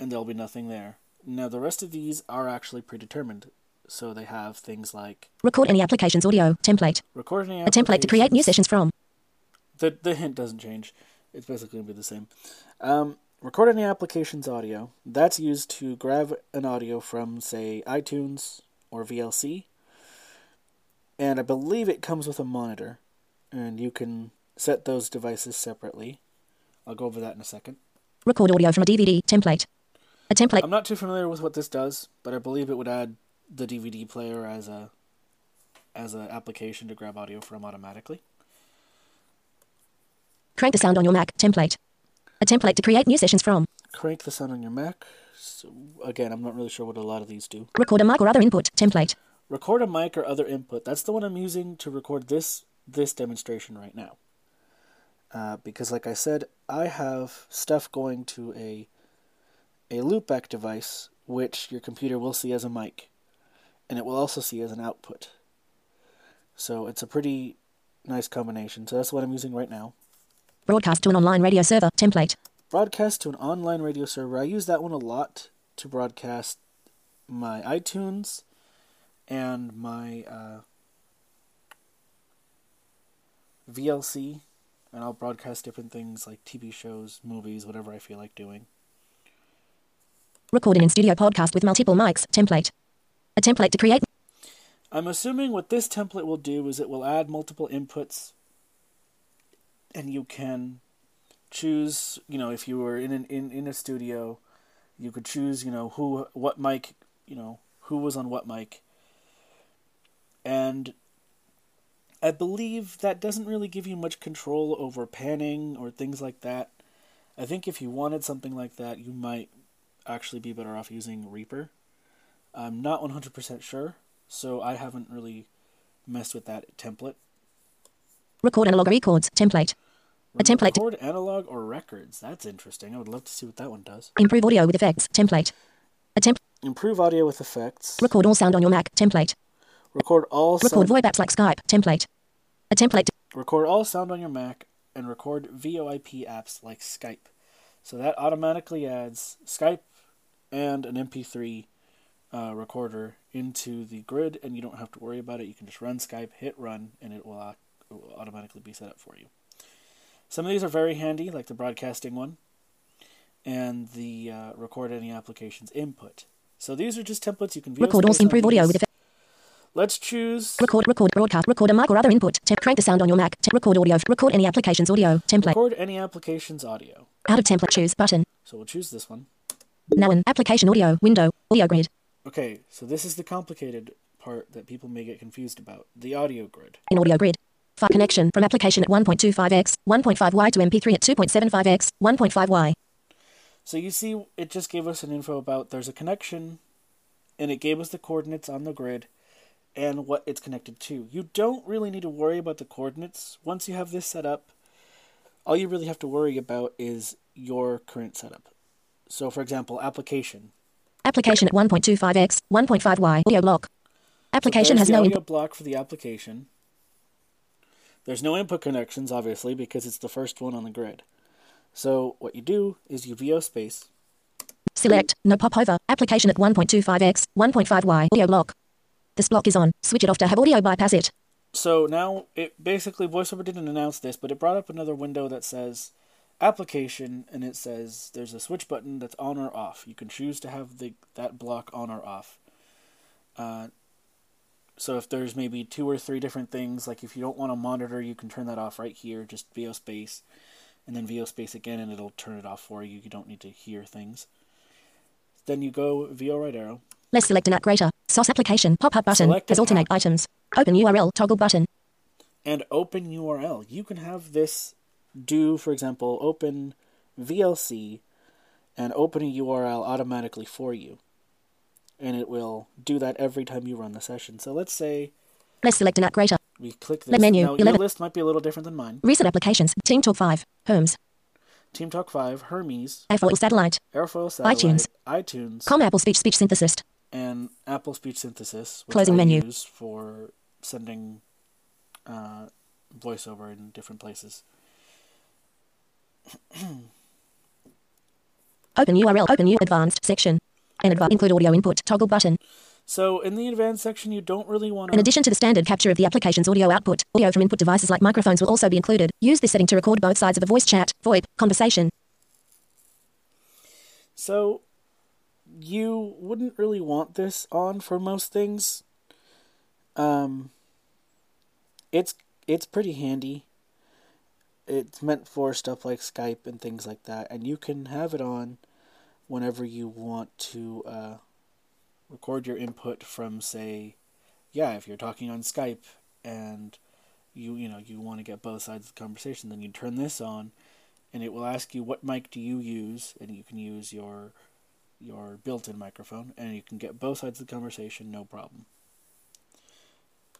and 0.00 0.10
there'll 0.10 0.24
be 0.24 0.34
nothing 0.34 0.68
there. 0.68 0.96
Now 1.26 1.48
the 1.48 1.60
rest 1.60 1.82
of 1.82 1.90
these 1.90 2.22
are 2.28 2.48
actually 2.48 2.80
predetermined, 2.82 3.50
so 3.86 4.12
they 4.14 4.24
have 4.24 4.56
things 4.56 4.94
like 4.94 5.28
Record 5.44 5.68
any 5.68 5.82
applications 5.82 6.24
audio. 6.26 6.54
Template. 6.62 7.02
recording 7.14 7.60
A 7.62 7.66
template 7.66 8.00
to 8.00 8.08
create 8.08 8.32
new 8.32 8.42
sessions 8.42 8.66
from. 8.66 8.90
The 9.78 9.96
the 10.02 10.14
hint 10.14 10.34
doesn't 10.34 10.58
change. 10.58 10.94
It's 11.34 11.46
basically 11.46 11.78
gonna 11.80 11.88
be 11.88 11.92
the 11.92 12.02
same. 12.02 12.26
Um, 12.80 13.16
record 13.42 13.68
any 13.68 13.82
applications 13.82 14.48
audio. 14.48 14.90
That's 15.04 15.40
used 15.40 15.70
to 15.78 15.96
grab 15.96 16.34
an 16.54 16.64
audio 16.64 17.00
from 17.00 17.40
say 17.40 17.82
iTunes 17.86 18.60
or 18.90 19.04
VLC. 19.04 19.64
And 21.18 21.38
I 21.38 21.42
believe 21.42 21.88
it 21.88 22.02
comes 22.02 22.26
with 22.26 22.40
a 22.40 22.44
monitor, 22.44 22.98
and 23.50 23.78
you 23.78 23.90
can 23.90 24.30
set 24.56 24.84
those 24.84 25.08
devices 25.08 25.56
separately. 25.56 26.20
I'll 26.86 26.94
go 26.94 27.04
over 27.04 27.20
that 27.20 27.34
in 27.34 27.40
a 27.40 27.44
second. 27.44 27.76
Record 28.24 28.50
audio 28.50 28.72
from 28.72 28.82
a 28.82 28.86
DVD. 28.86 29.22
Template. 29.24 29.66
A 30.30 30.34
template. 30.34 30.64
I'm 30.64 30.70
not 30.70 30.84
too 30.84 30.96
familiar 30.96 31.28
with 31.28 31.40
what 31.40 31.54
this 31.54 31.68
does, 31.68 32.08
but 32.22 32.32
I 32.32 32.38
believe 32.38 32.70
it 32.70 32.76
would 32.76 32.88
add 32.88 33.16
the 33.54 33.66
DVD 33.66 34.08
player 34.08 34.46
as 34.46 34.68
a 34.68 34.90
as 35.94 36.14
an 36.14 36.22
application 36.28 36.88
to 36.88 36.94
grab 36.94 37.18
audio 37.18 37.40
from 37.40 37.64
automatically. 37.66 38.22
Crank 40.56 40.72
the 40.72 40.78
sound 40.78 40.96
on 40.96 41.04
your 41.04 41.12
Mac. 41.12 41.36
Template. 41.36 41.76
A 42.42 42.44
template 42.44 42.74
to 42.74 42.82
create 42.82 43.06
new 43.06 43.16
sessions 43.16 43.40
from. 43.40 43.66
Crank 43.92 44.24
the 44.24 44.32
sound 44.32 44.50
on 44.50 44.62
your 44.62 44.72
Mac. 44.72 45.04
So 45.36 45.72
again, 46.04 46.32
I'm 46.32 46.42
not 46.42 46.56
really 46.56 46.68
sure 46.68 46.84
what 46.84 46.96
a 46.96 47.00
lot 47.00 47.22
of 47.22 47.28
these 47.28 47.46
do. 47.46 47.68
Record 47.78 48.00
a 48.00 48.04
mic 48.04 48.20
or 48.20 48.26
other 48.26 48.40
input. 48.40 48.68
Template. 48.76 49.14
record 49.48 49.80
a 49.80 49.86
mic 49.86 50.16
or 50.16 50.26
other 50.26 50.44
input. 50.44 50.84
That's 50.84 51.02
the 51.02 51.12
one 51.12 51.22
I'm 51.22 51.36
using 51.36 51.76
to 51.76 51.88
record 51.88 52.26
this 52.26 52.64
this 52.84 53.12
demonstration 53.12 53.78
right 53.78 53.94
now. 53.94 54.16
Uh, 55.32 55.58
because, 55.58 55.92
like 55.92 56.08
I 56.08 56.14
said, 56.14 56.46
I 56.68 56.88
have 56.88 57.46
stuff 57.48 57.90
going 57.92 58.24
to 58.34 58.52
a 58.56 58.88
a 59.88 59.98
loopback 59.98 60.48
device, 60.48 61.10
which 61.26 61.70
your 61.70 61.80
computer 61.80 62.18
will 62.18 62.32
see 62.32 62.52
as 62.52 62.64
a 62.64 62.68
mic, 62.68 63.08
and 63.88 64.00
it 64.00 64.04
will 64.04 64.16
also 64.16 64.40
see 64.40 64.60
as 64.62 64.72
an 64.72 64.80
output. 64.80 65.30
So 66.56 66.88
it's 66.88 67.02
a 67.02 67.06
pretty 67.06 67.56
nice 68.04 68.26
combination. 68.26 68.88
So 68.88 68.96
that's 68.96 69.12
what 69.12 69.22
I'm 69.22 69.30
using 69.30 69.52
right 69.52 69.70
now. 69.70 69.94
Broadcast 70.64 71.02
to 71.02 71.10
an 71.10 71.16
online 71.16 71.42
radio 71.42 71.62
server. 71.62 71.90
Template. 71.96 72.36
Broadcast 72.70 73.20
to 73.22 73.28
an 73.28 73.34
online 73.34 73.82
radio 73.82 74.04
server. 74.04 74.38
I 74.38 74.44
use 74.44 74.66
that 74.66 74.80
one 74.80 74.92
a 74.92 74.96
lot 74.96 75.50
to 75.74 75.88
broadcast 75.88 76.58
my 77.26 77.62
iTunes 77.62 78.44
and 79.26 79.76
my 79.76 80.24
uh, 80.28 80.60
VLC, 83.68 84.42
and 84.92 85.02
I'll 85.02 85.12
broadcast 85.12 85.64
different 85.64 85.90
things 85.90 86.28
like 86.28 86.44
TV 86.44 86.72
shows, 86.72 87.20
movies, 87.24 87.66
whatever 87.66 87.92
I 87.92 87.98
feel 87.98 88.16
like 88.16 88.34
doing. 88.36 88.66
Recording 90.52 90.84
in 90.84 90.88
studio 90.90 91.14
podcast 91.14 91.54
with 91.54 91.64
multiple 91.64 91.96
mics. 91.96 92.24
Template. 92.28 92.70
A 93.36 93.40
template 93.40 93.70
to 93.70 93.78
create. 93.78 94.04
I'm 94.92 95.08
assuming 95.08 95.50
what 95.50 95.70
this 95.70 95.88
template 95.88 96.26
will 96.26 96.36
do 96.36 96.68
is 96.68 96.78
it 96.78 96.88
will 96.88 97.04
add 97.04 97.28
multiple 97.28 97.68
inputs, 97.72 98.32
and 99.94 100.10
you 100.10 100.24
can 100.24 100.80
choose. 101.50 102.18
You 102.28 102.38
know, 102.38 102.50
if 102.50 102.66
you 102.68 102.78
were 102.78 102.98
in 102.98 103.12
an 103.12 103.24
in, 103.26 103.50
in 103.50 103.66
a 103.66 103.72
studio, 103.72 104.38
you 104.98 105.10
could 105.10 105.24
choose. 105.24 105.64
You 105.64 105.70
know 105.70 105.90
who 105.90 106.26
what 106.32 106.58
mic. 106.58 106.94
You 107.26 107.36
know 107.36 107.58
who 107.82 107.98
was 107.98 108.16
on 108.16 108.30
what 108.30 108.46
mic, 108.46 108.82
and 110.44 110.94
I 112.22 112.30
believe 112.30 112.98
that 112.98 113.20
doesn't 113.20 113.46
really 113.46 113.68
give 113.68 113.86
you 113.86 113.96
much 113.96 114.20
control 114.20 114.76
over 114.78 115.06
panning 115.06 115.76
or 115.76 115.90
things 115.90 116.22
like 116.22 116.40
that. 116.42 116.70
I 117.36 117.46
think 117.46 117.66
if 117.66 117.82
you 117.82 117.90
wanted 117.90 118.22
something 118.22 118.54
like 118.54 118.76
that, 118.76 118.98
you 118.98 119.12
might 119.12 119.48
actually 120.06 120.40
be 120.40 120.52
better 120.52 120.76
off 120.76 120.90
using 120.90 121.30
Reaper. 121.30 121.70
I'm 122.54 122.82
not 122.82 123.02
100% 123.02 123.62
sure, 123.62 123.96
so 124.28 124.60
I 124.60 124.74
haven't 124.74 125.08
really 125.10 125.46
messed 126.06 126.34
with 126.34 126.44
that 126.44 126.76
template. 126.76 127.14
Record 128.42 128.68
analog 128.68 128.88
records. 128.88 129.30
Template. 129.30 129.74
A 130.38 130.42
template. 130.44 130.76
Record 130.76 130.94
analog 131.00 131.46
or 131.48 131.64
records. 131.66 132.18
That's 132.20 132.46
interesting. 132.46 132.94
I 132.94 132.98
would 132.98 133.08
love 133.08 133.24
to 133.24 133.32
see 133.32 133.44
what 133.46 133.56
that 133.56 133.70
one 133.70 133.82
does. 133.82 134.12
Improve 134.18 134.44
audio 134.44 134.66
with 134.66 134.74
effects. 134.74 135.06
Template. 135.08 135.52
A 136.16 136.20
temp. 136.20 136.38
Improve 136.62 137.00
audio 137.00 137.26
with 137.26 137.40
effects. 137.40 137.98
Record 138.00 138.24
all 138.24 138.34
sound 138.34 138.54
on 138.54 138.62
your 138.62 138.70
Mac. 138.70 138.94
Template. 138.94 139.34
Record 139.94 140.24
all 140.30 140.56
Record 140.58 140.70
sound, 140.70 140.88
VoIP 140.88 141.02
apps 141.02 141.18
like 141.18 141.30
Skype. 141.30 141.58
Template. 141.68 142.06
A 142.70 142.74
template. 142.74 143.08
record 143.34 143.66
all 143.66 143.84
sound 143.84 144.10
on 144.10 144.20
your 144.20 144.30
Mac 144.30 144.64
and 144.94 145.06
record 145.06 145.48
VoIP 145.54 146.26
apps 146.26 146.62
like 146.62 146.80
Skype. 146.80 147.28
So 147.82 147.98
that 147.98 148.14
automatically 148.18 148.86
adds 148.86 149.36
Skype 149.44 149.80
and 150.50 150.86
an 150.86 150.94
MP3 150.94 151.66
uh, 152.32 152.54
recorder 152.54 153.16
into 153.32 153.84
the 153.84 154.00
grid, 154.02 154.38
and 154.42 154.56
you 154.56 154.62
don't 154.62 154.78
have 154.78 154.90
to 154.92 154.98
worry 154.98 155.18
about 155.18 155.40
it. 155.40 155.46
You 155.46 155.54
can 155.54 155.66
just 155.66 155.82
run 155.82 155.98
Skype, 155.98 156.30
hit 156.38 156.54
run, 156.56 156.92
and 157.02 157.12
it 157.12 157.26
will, 157.26 157.38
au- 157.38 157.54
it 157.90 157.94
will 157.94 158.14
automatically 158.16 158.62
be 158.62 158.72
set 158.72 158.88
up 158.88 158.98
for 158.98 159.14
you. 159.18 159.26
Some 160.32 160.46
of 160.46 160.50
these 160.50 160.64
are 160.64 160.68
very 160.68 160.94
handy, 160.94 161.30
like 161.30 161.44
the 161.44 161.52
broadcasting 161.52 162.14
one, 162.14 162.38
and 163.44 163.90
the 163.90 164.30
uh, 164.30 164.52
record 164.56 164.90
any 164.90 165.10
applications 165.10 165.70
input. 165.72 166.24
So 166.56 166.74
these 166.74 166.96
are 166.96 167.02
just 167.02 167.22
templates 167.22 167.54
you 167.54 167.60
can 167.60 167.74
view. 167.74 167.84
Record 167.84 168.06
all 168.06 168.16
improve 168.16 168.46
audio 168.46 168.66
with 168.66 168.76
effects. 168.76 168.92
Let's 169.74 169.98
choose 169.98 170.56
Record, 170.58 170.86
record, 170.88 171.10
broadcast, 171.12 171.46
record 171.46 171.68
a 171.68 171.74
mic 171.74 171.90
or 171.90 171.98
other 171.98 172.08
input. 172.08 172.38
Temp, 172.46 172.62
crank 172.62 172.76
the 172.76 172.82
sound 172.82 173.02
on 173.02 173.08
your 173.08 173.16
Mac. 173.18 173.36
Temp, 173.42 173.52
record 173.52 173.76
audio. 173.76 173.98
Record 174.08 174.32
any 174.32 174.46
applications 174.46 174.88
audio. 174.88 175.18
Template. 175.28 175.48
record 175.48 175.74
any 175.76 175.98
applications 175.98 176.64
audio. 176.64 177.08
Out 177.28 177.38
of 177.38 177.44
template. 177.44 177.68
Choose 177.68 177.92
button. 177.92 178.24
So 178.42 178.56
we'll 178.56 178.64
choose 178.64 178.90
this 178.90 179.10
one. 179.10 179.26
Now 179.90 180.10
an 180.10 180.22
application 180.26 180.70
audio. 180.70 180.96
Window. 181.02 181.32
Audio 181.50 181.66
grid. 181.66 181.88
Okay, 182.26 182.60
so 182.70 182.86
this 182.86 183.04
is 183.04 183.16
the 183.16 183.22
complicated 183.22 183.92
part 184.18 184.50
that 184.52 184.66
people 184.66 184.88
may 184.88 185.04
get 185.04 185.18
confused 185.18 185.58
about 185.58 185.88
the 185.94 186.14
audio 186.14 186.46
grid. 186.46 186.78
In 186.90 186.98
audio 186.98 187.18
grid. 187.18 187.36
File 187.82 187.88
connection 187.88 188.30
from 188.32 188.44
application 188.44 188.84
at 188.84 188.88
1.25x, 188.88 189.74
1.5y 189.88 190.50
to 190.52 190.60
MP3 190.60 190.94
at 190.94 191.00
2.75x, 191.00 191.88
1.5y. 192.00 192.74
So 193.64 193.76
you 193.76 193.90
see, 193.90 194.24
it 194.36 194.50
just 194.50 194.70
gave 194.70 194.86
us 194.86 195.02
an 195.02 195.10
info 195.10 195.36
about 195.36 195.70
there's 195.70 195.88
a 195.88 195.92
connection, 195.92 196.60
and 197.40 197.50
it 197.50 197.56
gave 197.56 197.80
us 197.80 197.88
the 197.88 197.98
coordinates 197.98 198.48
on 198.48 198.62
the 198.62 198.72
grid 198.72 199.08
and 199.74 200.06
what 200.06 200.22
it's 200.26 200.40
connected 200.40 200.78
to. 200.78 201.08
You 201.10 201.28
don't 201.34 201.66
really 201.66 201.90
need 201.90 202.02
to 202.02 202.08
worry 202.08 202.38
about 202.38 202.58
the 202.58 202.64
coordinates. 202.64 203.38
Once 203.42 203.68
you 203.68 203.74
have 203.74 203.90
this 203.90 204.06
set 204.06 204.24
up, 204.24 204.50
all 205.44 205.56
you 205.56 205.66
really 205.66 205.86
have 205.86 205.98
to 206.00 206.06
worry 206.06 206.38
about 206.38 206.74
is 206.78 207.16
your 207.34 207.80
current 207.80 208.16
setup. 208.16 208.48
So, 209.08 209.28
for 209.28 209.40
example, 209.40 209.82
application. 209.82 210.52
Application 211.04 211.48
at 211.48 211.54
1.25x, 211.54 212.38
1.5y. 212.52 213.22
Audio 213.26 213.40
block. 213.40 213.66
Application 214.32 214.76
There's 214.76 214.86
has 214.86 214.90
no 214.90 215.00
audio 215.00 215.10
input. 215.10 215.26
block 215.26 215.54
for 215.56 215.64
the 215.64 215.74
application. 215.74 216.46
There's 218.04 218.22
no 218.22 218.36
input 218.36 218.60
connections, 218.60 219.12
obviously, 219.12 219.54
because 219.54 219.86
it's 219.86 219.98
the 219.98 220.08
first 220.08 220.40
one 220.40 220.54
on 220.54 220.64
the 220.64 220.70
grid. 220.70 221.02
So 221.72 222.16
what 222.18 222.34
you 222.34 222.42
do 222.42 222.76
is 222.88 223.06
you 223.06 223.14
VO 223.14 223.40
space, 223.40 223.88
Select. 224.74 225.14
No 225.24 225.36
pop 225.36 225.56
over. 225.56 225.78
Application 225.88 226.30
at 226.30 226.36
1.25x, 226.36 227.24
1.5y. 227.38 228.08
Audio 228.12 228.26
block. 228.26 228.52
This 229.16 229.28
block 229.28 229.46
is 229.46 229.56
on. 229.56 229.72
Switch 229.82 230.04
it 230.04 230.10
off 230.10 230.18
to 230.18 230.26
have 230.26 230.38
audio 230.38 230.60
bypass 230.60 230.92
it. 230.92 231.10
So 231.52 231.86
now 231.86 232.26
it 232.34 232.62
basically 232.62 233.06
VoiceOver 233.06 233.44
didn't 233.44 233.68
announce 233.68 233.98
this, 233.98 234.16
but 234.16 234.30
it 234.30 234.38
brought 234.38 234.56
up 234.56 234.70
another 234.70 234.94
window 234.94 235.28
that 235.28 235.44
says 235.44 235.92
application, 236.40 237.26
and 237.30 237.44
it 237.44 237.54
says 237.54 238.10
there's 238.14 238.32
a 238.32 238.40
switch 238.40 238.66
button 238.68 238.98
that's 238.98 239.14
on 239.18 239.38
or 239.38 239.54
off. 239.54 239.84
You 239.86 239.94
can 239.94 240.08
choose 240.08 240.40
to 240.40 240.50
have 240.50 240.78
the 240.78 240.94
that 241.14 241.38
block 241.38 241.70
on 241.74 241.90
or 241.90 242.04
off. 242.04 242.38
Uh, 243.36 243.68
so 244.82 244.98
if 244.98 245.08
there's 245.08 245.36
maybe 245.36 245.62
two 245.64 245.88
or 245.88 245.96
three 245.96 246.18
different 246.18 246.50
things, 246.50 246.88
like 246.88 247.04
if 247.04 247.16
you 247.16 247.22
don't 247.22 247.38
want 247.38 247.52
to 247.52 247.56
monitor, 247.56 248.00
you 248.00 248.14
can 248.16 248.28
turn 248.28 248.46
that 248.46 248.58
off 248.58 248.78
right 248.78 248.96
here. 248.96 249.22
Just 249.24 249.46
VO 249.54 249.72
space, 249.72 250.22
and 250.86 250.96
then 250.96 251.06
VO 251.06 251.24
space 251.24 251.54
again, 251.54 251.78
and 251.80 251.92
it'll 251.92 252.10
turn 252.16 252.36
it 252.36 252.44
off 252.44 252.60
for 252.60 252.82
you. 252.82 252.98
You 253.02 253.08
don't 253.08 253.28
need 253.28 253.40
to 253.40 253.48
hear 253.48 253.84
things. 253.84 254.26
Then 255.46 255.62
you 255.62 255.70
go 255.70 256.08
VO 256.10 256.36
right 256.38 256.54
arrow, 256.54 256.80
Let's 257.12 257.26
select 257.26 257.46
an 257.46 257.52
app 257.54 257.62
greater. 257.62 257.90
SOS 258.08 258.30
application. 258.30 258.76
Pop 258.78 258.96
up 258.96 259.04
button. 259.04 259.26
Select 259.28 259.48
Has 259.50 259.58
alternate 259.58 259.82
app. 259.90 259.96
items. 259.96 260.26
Open 260.56 260.74
URL. 260.74 261.12
Toggle 261.14 261.36
button. 261.36 261.66
and 262.44 262.64
open 262.70 263.04
URL. 263.10 263.64
You 263.68 263.84
can 263.84 263.98
have 263.98 264.32
this 264.32 264.74
do, 265.32 265.56
for 265.58 265.72
example, 265.72 266.18
open 266.20 266.74
VLC 267.20 268.00
and 268.76 268.92
open 268.94 269.22
a 269.22 269.32
URL 269.42 269.84
automatically 269.86 270.46
for 270.46 270.72
you. 270.74 270.98
And 272.02 272.16
it 272.16 272.28
will 272.28 272.66
do 272.82 272.98
that 272.98 273.16
every 273.18 273.44
time 273.44 273.66
you 273.66 273.76
run 273.76 273.92
the 273.92 274.00
session. 274.00 274.38
So 274.40 274.52
let's 274.52 274.72
say 274.72 275.12
Let's 275.62 275.76
select 275.76 275.96
an 275.98 276.04
app 276.04 276.12
greater. 276.12 276.36
we 276.58 276.72
click 276.72 277.04
The 277.04 277.12
this. 277.12 277.20
menu, 277.20 277.44
now, 277.44 277.52
your 277.52 277.60
11. 277.60 277.80
list 277.80 278.00
might 278.00 278.12
be 278.12 278.20
a 278.20 278.24
little 278.24 278.40
different 278.40 278.64
than 278.64 278.74
mine. 278.74 278.98
Reset 279.04 279.24
applications. 279.26 279.72
Team 279.84 280.02
Talk 280.02 280.16
5. 280.16 280.44
Homes. 280.66 280.96
Team 281.72 281.88
Talk 281.88 282.10
5, 282.10 282.42
Hermes, 282.42 283.06
Airfoil 283.08 283.38
Satellite. 283.38 283.78
Airfoil 283.94 284.30
Satellite, 284.30 284.58
iTunes. 284.58 284.86
iTunes, 285.06 285.64
Com 285.64 285.80
Apple 285.80 285.98
Speech 286.00 286.18
Speech 286.18 286.36
Synthesis. 286.36 286.74
and 287.12 287.48
Apple 287.66 287.94
Speech 287.94 288.18
Synthesis, 288.18 288.82
which 288.86 288.92
Closing 288.92 289.14
I 289.14 289.16
menu. 289.18 289.40
use 289.42 289.62
for 289.64 290.30
sending 290.60 291.22
uh, 292.06 292.46
voiceover 292.98 293.50
in 293.52 293.70
different 293.70 294.00
places. 294.00 294.42
Open 298.76 298.96
URL. 298.96 299.26
Open 299.30 299.46
U 299.46 299.56
Advanced 299.62 300.04
section. 300.04 300.38
And 300.84 300.98
include 301.10 301.32
audio 301.32 301.54
input. 301.54 301.80
Toggle 301.84 302.08
button. 302.08 302.36
So 302.86 303.20
in 303.20 303.36
the 303.36 303.48
advanced 303.48 303.82
section, 303.82 304.12
you 304.12 304.20
don't 304.20 304.46
really 304.48 304.70
want 304.70 304.90
to. 304.90 304.94
In 304.94 305.00
addition 305.00 305.22
to 305.22 305.30
the 305.30 305.36
standard 305.36 305.66
capture 305.66 305.90
of 305.90 305.96
the 305.96 306.04
application's 306.04 306.48
audio 306.48 306.70
output, 306.70 307.02
audio 307.14 307.30
from 307.30 307.42
input 307.42 307.58
devices 307.58 307.90
like 307.90 308.02
microphones 308.02 308.40
will 308.40 308.48
also 308.48 308.68
be 308.68 308.76
included. 308.76 309.10
Use 309.20 309.40
this 309.40 309.52
setting 309.52 309.66
to 309.68 309.76
record 309.76 310.00
both 310.00 310.18
sides 310.18 310.36
of 310.36 310.42
a 310.42 310.46
voice 310.46 310.64
chat, 310.64 310.92
VoIP, 311.04 311.24
conversation. 311.38 311.90
So, 314.14 314.62
you 315.60 316.14
wouldn't 316.18 316.58
really 316.58 316.80
want 316.80 317.14
this 317.14 317.46
on 317.50 317.80
for 317.80 317.98
most 317.98 318.32
things. 318.32 318.82
Um, 319.96 320.50
it's 321.92 322.14
it's 322.46 322.66
pretty 322.66 322.92
handy. 322.92 323.44
It's 324.66 325.02
meant 325.02 325.28
for 325.28 325.52
stuff 325.54 325.84
like 325.84 326.00
Skype 326.00 326.46
and 326.46 326.60
things 326.60 326.86
like 326.86 327.04
that, 327.04 327.26
and 327.30 327.46
you 327.46 327.56
can 327.56 327.86
have 327.86 328.14
it 328.14 328.20
on 328.20 328.58
whenever 329.32 329.64
you 329.64 329.88
want 329.88 330.28
to 330.36 330.84
uh, 330.86 331.14
record 332.10 332.46
your 332.46 332.58
input 332.58 333.02
from, 333.02 333.40
say, 333.40 333.96
yeah, 334.52 334.72
if 334.74 334.86
you're 334.86 334.94
talking 334.94 335.30
on 335.30 335.40
Skype 335.40 335.84
and 336.22 336.76
you 337.32 337.54
you 337.54 337.66
know 337.66 337.78
you 337.78 337.98
want 337.98 338.18
to 338.18 338.22
get 338.22 338.42
both 338.42 338.60
sides 338.60 338.90
of 338.90 338.94
the 338.94 339.00
conversation, 339.00 339.48
then 339.48 339.62
you 339.62 339.68
turn 339.68 339.94
this 339.94 340.20
on 340.20 340.52
and 341.14 341.22
it 341.22 341.32
will 341.32 341.46
ask 341.46 341.74
you 341.74 341.82
what 341.82 342.04
mic 342.04 342.30
do 342.30 342.40
you 342.40 342.58
use, 342.58 343.14
and 343.22 343.34
you 343.34 343.42
can 343.42 343.56
use 343.56 343.90
your 343.90 344.32
your 345.00 345.38
built-in 345.42 345.78
microphone, 345.78 346.34
and 346.36 346.54
you 346.54 346.60
can 346.60 346.76
get 346.76 347.00
both 347.00 347.18
sides 347.18 347.40
of 347.40 347.46
the 347.46 347.50
conversation, 347.50 348.10
no 348.10 348.26
problem. 348.26 348.66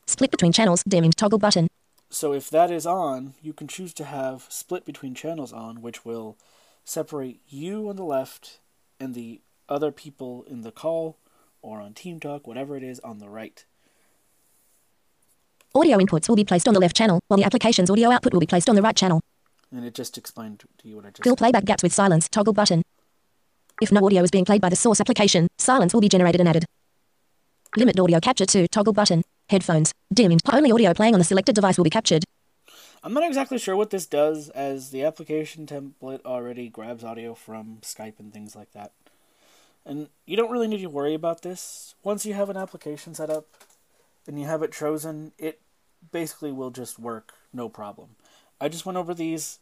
Split 0.07 0.31
between 0.31 0.53
channels, 0.53 0.83
dimmed 0.85 1.17
toggle 1.17 1.39
button. 1.39 1.67
So 2.11 2.35
if 2.35 2.51
that 2.51 2.71
is 2.71 2.85
on, 2.85 3.33
you 3.41 3.55
can 3.55 3.69
choose 3.69 3.95
to 3.95 4.05
have 4.05 4.45
split 4.51 4.85
between 4.85 5.15
channels 5.15 5.51
on, 5.51 5.81
which 5.81 6.05
will 6.05 6.37
separate 6.85 7.41
you 7.49 7.89
on 7.89 7.97
the 7.97 8.05
left 8.05 8.59
and 9.03 9.15
the 9.15 9.41
other 9.69 9.91
people 9.91 10.45
in 10.49 10.61
the 10.63 10.71
call 10.71 11.19
or 11.61 11.81
on 11.81 11.93
Team 11.93 12.21
Talk, 12.21 12.47
whatever 12.47 12.77
it 12.77 12.85
is, 12.85 13.01
on 13.01 13.19
the 13.19 13.29
right. 13.29 13.65
Audio 15.75 15.99
inputs 15.99 16.29
will 16.29 16.37
be 16.37 16.45
placed 16.45 16.69
on 16.69 16.75
the 16.75 16.81
left 16.81 16.95
channel, 16.95 17.21
while 17.27 17.39
the 17.39 17.45
application's 17.45 17.91
audio 17.91 18.11
output 18.11 18.33
will 18.33 18.41
be 18.41 18.47
placed 18.47 18.69
on 18.69 18.77
the 18.77 18.83
right 18.83 18.95
channel. 18.95 19.21
And 19.73 19.85
it 19.85 19.95
just 19.95 20.19
explained 20.19 20.63
to 20.79 20.89
you 20.89 20.97
what 20.97 21.07
I 21.07 21.09
just 21.09 21.25
Fill 21.25 21.35
playback 21.35 21.65
gaps 21.65 21.83
with 21.83 21.93
silence 21.93 22.29
toggle 22.29 22.53
button. 22.53 22.83
If 23.81 23.91
no 23.91 24.05
audio 24.05 24.23
is 24.23 24.31
being 24.31 24.45
played 24.45 24.61
by 24.61 24.69
the 24.69 24.77
source 24.77 25.01
application, 25.01 25.49
silence 25.59 25.95
will 25.95 26.01
be 26.01 26.09
generated 26.09 26.41
and 26.41 26.49
added. 26.49 26.65
Limit 27.77 27.99
audio 27.99 28.21
capture 28.21 28.47
to 28.47 28.69
toggle 28.69 28.93
button. 28.93 29.23
Headphones. 29.49 29.93
Dimmed. 30.15 30.41
Only 30.53 30.71
audio 30.71 30.95
playing 30.95 31.15
on 31.15 31.19
the 31.19 31.25
selected 31.25 31.55
device 31.55 31.77
will 31.77 31.85
be 31.85 31.91
captured. 31.91 32.25
I'm 33.05 33.13
not 33.13 33.25
exactly 33.25 33.59
sure 33.59 33.75
what 33.75 33.91
this 33.91 34.07
does, 34.07 34.49
as 34.51 34.91
the 34.91 35.03
application 35.05 35.67
template 35.67 36.25
already 36.25 36.69
grabs 36.69 37.03
audio 37.03 37.35
from 37.35 37.79
Skype 37.83 38.21
and 38.21 38.33
things 38.33 38.55
like 38.55 38.73
that. 38.73 38.93
And 39.85 40.09
you 40.25 40.37
don't 40.37 40.53
really 40.53 40.69
need 40.69 40.83
to 40.83 40.87
worry 40.87 41.15
about 41.15 41.43
this. 41.43 41.97
Once 42.05 42.25
you 42.25 42.35
have 42.35 42.49
an 42.49 42.57
application 42.57 43.15
set 43.15 43.29
up 43.29 43.47
and 44.29 44.39
you 44.39 44.47
have 44.47 44.63
it 44.63 44.73
chosen, 44.73 45.33
it 45.37 45.61
basically 46.13 46.53
will 46.53 46.71
just 46.71 46.99
work 46.99 47.33
no 47.53 47.69
problem. 47.69 48.11
I 48.61 48.69
just 48.69 48.87
went 48.87 48.97
over 48.97 49.13
these 49.15 49.59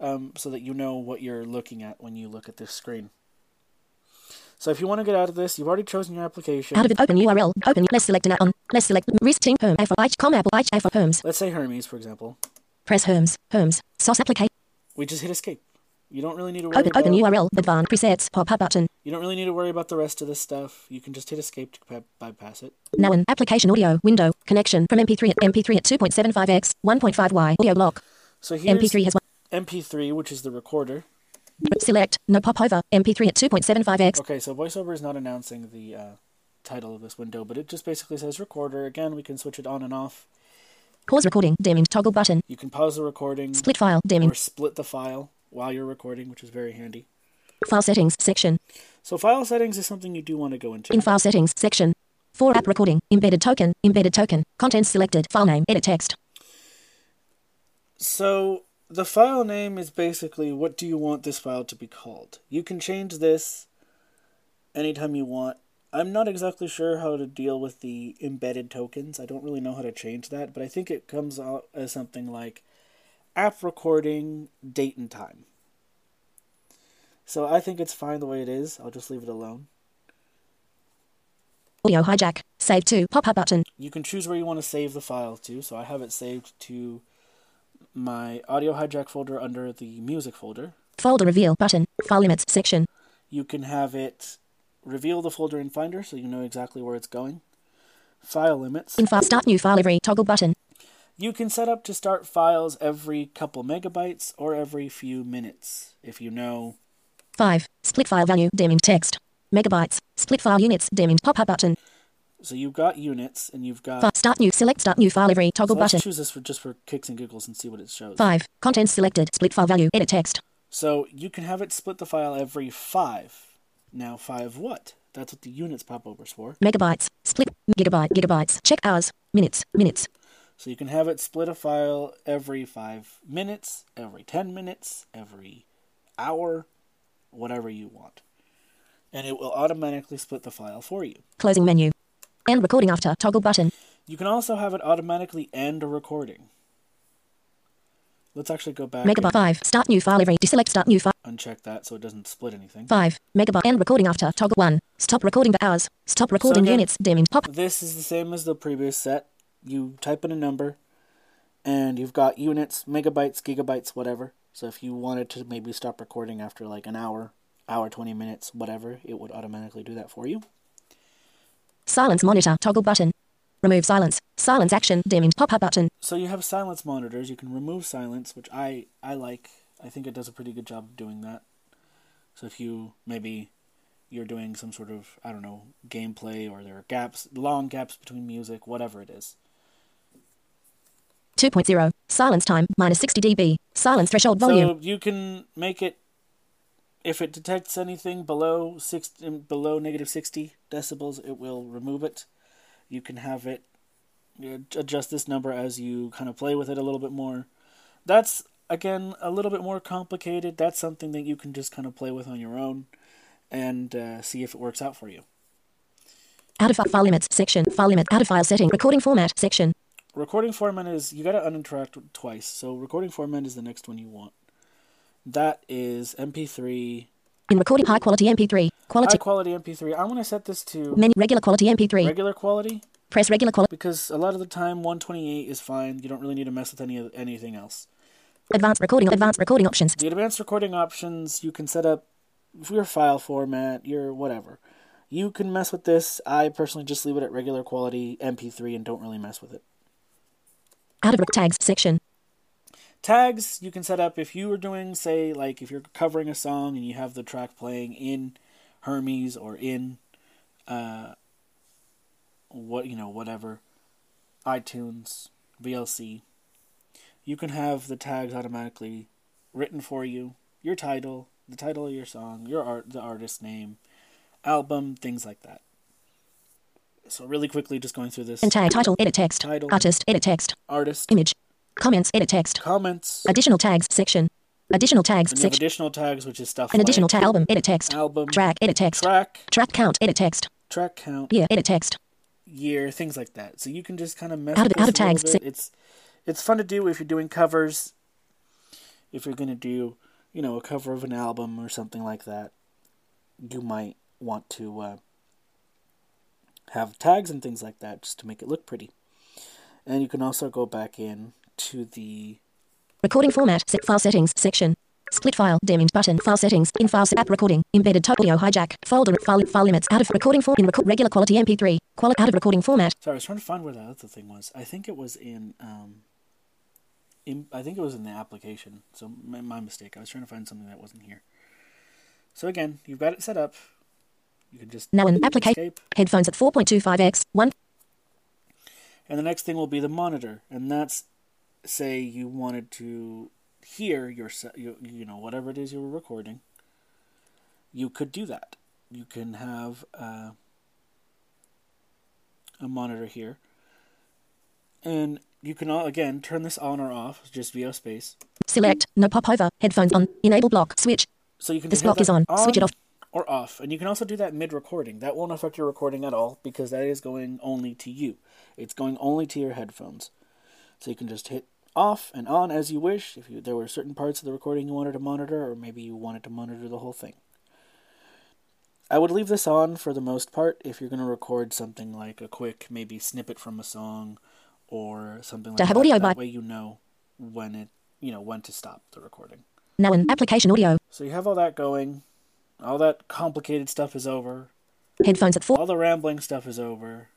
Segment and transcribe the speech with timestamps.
[0.00, 3.10] um, so that you know what you're looking at when you look at this screen.
[4.58, 6.78] So if you want to get out of this, you've already chosen your application.
[6.78, 7.00] Out of it.
[7.00, 7.52] Open URL.
[7.66, 7.86] Open.
[7.92, 8.52] Let's select an on.
[8.72, 9.76] Let's select risk team home.
[9.78, 11.22] F I com Apple I F homes.
[11.24, 12.38] Let's say Hermes, for example.
[12.90, 13.36] Press homes.
[13.52, 13.80] Homes.
[14.00, 14.50] Source application.
[14.96, 15.62] We just hit escape.
[16.10, 18.88] You don't really need to worry Open, about open URL, advanced presets, pop up button.
[19.04, 20.86] You don't really need to worry about the rest of this stuff.
[20.88, 22.72] You can just hit escape to bypass it.
[22.98, 28.02] Now an application audio window connection from MP3 at MP3 at 2.75x 1.5y audio block.
[28.40, 29.64] So here's MP3 has one.
[29.64, 31.04] MP3, which is the recorder.
[31.78, 34.18] Select no pop over MP3 at 2.75x.
[34.18, 36.06] Okay, so VoiceOver is not announcing the uh,
[36.64, 38.84] title of this window, but it just basically says recorder.
[38.84, 40.26] Again, we can switch it on and off.
[41.06, 42.40] Pause recording dimming toggle button.
[42.46, 44.30] You can pause the recording Split file dimming.
[44.30, 47.06] or split the file while you're recording, which is very handy.
[47.68, 48.58] File settings section.
[49.02, 50.92] So file settings is something you do want to go into.
[50.92, 51.92] In file settings section.
[52.32, 56.14] For app recording embedded token embedded token contents selected file name edit text.
[57.98, 62.38] So the file name is basically what do you want this file to be called?
[62.48, 63.66] You can change this
[64.74, 65.56] anytime you want.
[65.92, 69.18] I'm not exactly sure how to deal with the embedded tokens.
[69.18, 71.90] I don't really know how to change that, but I think it comes out as
[71.90, 72.62] something like
[73.34, 75.44] app recording date and time.
[77.26, 78.78] So I think it's fine the way it is.
[78.78, 79.66] I'll just leave it alone.
[81.84, 82.40] Audio hijack.
[82.58, 83.64] Save to pop up button.
[83.78, 85.62] You can choose where you want to save the file to.
[85.62, 87.00] So I have it saved to
[87.94, 90.74] my audio hijack folder under the music folder.
[90.98, 91.86] Folder reveal button.
[92.06, 92.86] File limits section.
[93.28, 94.36] You can have it
[94.84, 97.40] reveal the folder in Finder so you know exactly where it's going.
[98.22, 98.98] File limits.
[98.98, 100.54] In file start new file every toggle button.
[101.16, 106.20] You can set up to start files every couple megabytes or every few minutes if
[106.20, 106.76] you know.
[107.36, 107.66] 5.
[107.82, 109.18] Split file value dimming text.
[109.54, 109.98] Megabytes.
[110.16, 111.76] Split file units dimming pop up button.
[112.42, 114.00] So you've got units and you've got.
[114.00, 116.02] Fi- start new select start new file every So toggle let's button.
[116.02, 118.16] choose this for just for kicks and giggles and see what it shows.
[118.16, 118.46] 5.
[118.60, 119.34] Contents selected.
[119.34, 120.40] Split file value edit text.
[120.70, 123.46] So you can have it split the file every five.
[123.92, 124.94] Now five what?
[125.12, 126.56] That's what the units pop overs for.
[126.62, 127.08] Megabytes.
[127.24, 128.60] Split gigabyte gigabytes.
[128.62, 129.12] Check hours.
[129.34, 129.64] Minutes.
[129.74, 130.08] Minutes.
[130.56, 135.66] So you can have it split a file every five minutes, every ten minutes, every
[136.18, 136.66] hour,
[137.30, 138.22] whatever you want.
[139.12, 141.16] And it will automatically split the file for you.
[141.38, 141.90] Closing menu.
[142.48, 143.72] End recording after toggle button.
[144.06, 146.48] You can also have it automatically end a recording.
[148.34, 149.60] Let's actually go back Megabyte 5.
[149.64, 151.12] Start new file every deselect start new file.
[151.26, 152.86] uncheck that so it doesn't split anything.
[152.86, 153.18] 5.
[153.36, 154.78] Megabyte end recording after toggle 1.
[154.98, 155.88] Stop recording for hours.
[156.06, 157.48] Stop recording again- units dimming pop.
[157.48, 159.26] This is the same as the previous set.
[159.64, 160.76] You type in a number,
[161.64, 164.32] and you've got units, megabytes, gigabytes, whatever.
[164.52, 167.32] So if you wanted to maybe stop recording after like an hour,
[167.68, 170.40] hour, 20 minutes, whatever, it would automatically do that for you.
[171.84, 173.10] Silence monitor toggle button.
[173.62, 174.20] Remove silence.
[174.36, 175.88] Silence action dimming pop up button.
[176.00, 177.28] So you have silence monitors.
[177.28, 179.50] You can remove silence, which I, I like.
[179.82, 181.42] I think it does a pretty good job of doing that.
[182.34, 183.50] So if you maybe
[184.08, 187.96] you're doing some sort of, I don't know, gameplay or there are gaps, long gaps
[187.96, 189.36] between music, whatever it is.
[191.36, 191.90] 2.0.
[192.08, 193.56] Silence time minus 60 dB.
[193.74, 194.78] Silence threshold volume.
[194.78, 195.98] So you can make it
[197.04, 202.26] if it detects anything below six below negative sixty decibels, it will remove it.
[202.90, 203.62] You can have it
[204.76, 207.46] adjust this number as you kind of play with it a little bit more.
[208.04, 210.56] That's again a little bit more complicated.
[210.56, 212.86] That's something that you can just kind of play with on your own
[213.50, 215.22] and uh, see if it works out for you.
[216.58, 217.64] Out of file, file limits section.
[217.64, 218.06] File limit.
[218.10, 218.68] Out of file setting.
[218.68, 219.72] Recording format section.
[220.14, 222.46] Recording format is you got to uninteract twice.
[222.46, 224.32] So recording format is the next one you want.
[225.24, 227.06] That is MP3
[227.50, 228.70] In recording high quality MP3.
[228.86, 229.14] Quality.
[229.14, 229.98] high quality MP3.
[229.98, 232.06] I'm gonna set this to Menu regular quality MP3.
[232.06, 233.74] regular quality Press regular quality.
[233.74, 235.98] because a lot of the time 128 is fine.
[235.98, 237.88] You don't really need to mess with any of anything else.
[238.54, 239.12] Advanced recording.
[239.12, 239.96] Advanced recording options.
[239.96, 242.06] The advanced recording options you can set up
[242.70, 244.60] your file format, your whatever.
[245.08, 246.20] You can mess with this.
[246.24, 249.64] I personally just leave it at regular quality MP3 and don't really mess with it.
[251.02, 251.98] Out of tags section.
[253.02, 256.34] Tags you can set up if you are doing say like if you're covering a
[256.34, 258.36] song and you have the track playing in
[258.82, 259.96] Hermes or in
[260.68, 261.14] uh
[262.48, 263.60] what you know whatever
[264.46, 265.28] iTunes,
[265.62, 266.22] VLC.
[267.24, 269.08] You can have the tags automatically
[269.52, 273.76] written for you, your title, the title of your song, your art, the artist name,
[274.44, 275.60] album, things like that.
[277.08, 278.94] So really quickly just going through this And tag title.
[278.98, 279.40] Edit text.
[279.42, 279.68] Title.
[279.72, 280.04] Artist.
[280.06, 280.54] Edit text.
[280.68, 281.34] artist Image.
[281.80, 282.10] Comments.
[282.14, 282.60] Edit text.
[282.60, 284.28] comments Additional tags section.
[284.72, 285.64] Additional tags and you have section.
[285.64, 287.22] additional tags which is stuff An like additional tag.
[287.24, 287.44] Album.
[287.48, 287.92] Edit text.
[287.94, 288.56] album, Track.
[288.62, 289.02] Edit text.
[289.02, 289.98] track, Track count.
[290.00, 290.48] Edit text.
[290.68, 291.46] track count, Year.
[291.50, 291.98] Edit text.
[292.46, 293.60] year, things like that.
[293.60, 295.42] So you can just kind of mess Out with of- out of tags, bit.
[295.42, 295.72] It's
[296.26, 297.94] it's fun to do if you're doing covers.
[299.10, 299.96] If you're gonna do,
[300.32, 302.52] you know, a cover of an album or something like that,
[303.50, 304.96] you might want to uh,
[306.72, 308.90] have tags and things like that just to make it look pretty.
[309.86, 311.32] And you can also go back in
[311.68, 312.38] to the
[313.02, 313.62] Recording format.
[313.66, 314.74] Set file settings section.
[315.10, 315.58] Split file.
[315.64, 316.18] Dimmed button.
[316.18, 316.70] File settings.
[316.78, 317.62] In file app recording.
[317.74, 318.74] Embedded audio hijack.
[318.84, 319.86] Folder file file limits.
[319.90, 321.78] Out of recording for in reco- regular quality MP3.
[321.96, 322.92] Quality out of recording format.
[323.00, 324.52] Sorry, I was trying to find where that other thing was.
[324.54, 325.54] I think it was in.
[325.60, 326.02] Um,
[327.24, 328.82] in I think it was in the application.
[328.92, 329.96] So my, my mistake.
[329.96, 331.22] I was trying to find something that wasn't here.
[332.34, 333.54] So again, you've got it set up.
[334.52, 335.72] You can just Now an application.
[335.96, 337.22] Headphones at 4.25x.
[337.32, 337.52] 1.
[339.08, 341.04] and the next thing will be the monitor, and that's
[341.64, 343.30] say you wanted to
[343.64, 346.40] hear your you, you know whatever it is you were recording.
[347.72, 348.56] You could do that.
[348.90, 350.30] You can have uh,
[352.60, 353.38] a monitor here,
[354.82, 358.16] and you can all, again turn this on or off just via space.
[358.46, 358.86] Select.
[358.96, 360.08] No pop over, Headphones on.
[360.22, 360.74] Enable block.
[360.78, 361.06] Switch.
[361.38, 362.38] So you can This block is that on.
[362.38, 362.72] Switch it off.
[363.12, 364.98] or off, and you can also do that mid recording.
[364.98, 368.16] That won't affect your recording at all because that is going only to you.
[368.56, 370.10] It's going only to your headphones.
[370.80, 371.46] So you can just hit
[371.76, 373.16] off and on as you wish.
[373.16, 375.82] If you, there were certain parts of the recording you wanted to monitor, or maybe
[375.82, 377.14] you wanted to monitor the whole thing.
[378.90, 381.92] I would leave this on for the most part if you're going to record something
[381.92, 384.18] like a quick, maybe snippet from a song,
[384.66, 385.74] or something like that.
[386.00, 386.78] that way you know
[387.18, 387.68] when it,
[388.00, 389.44] you know, when to stop the recording.
[389.78, 390.76] Now an application audio.
[390.90, 392.02] So you have all that going.
[392.62, 394.48] All that complicated stuff is over.
[395.04, 395.58] Headphones at 4.
[395.58, 397.08] All the rambling stuff is over.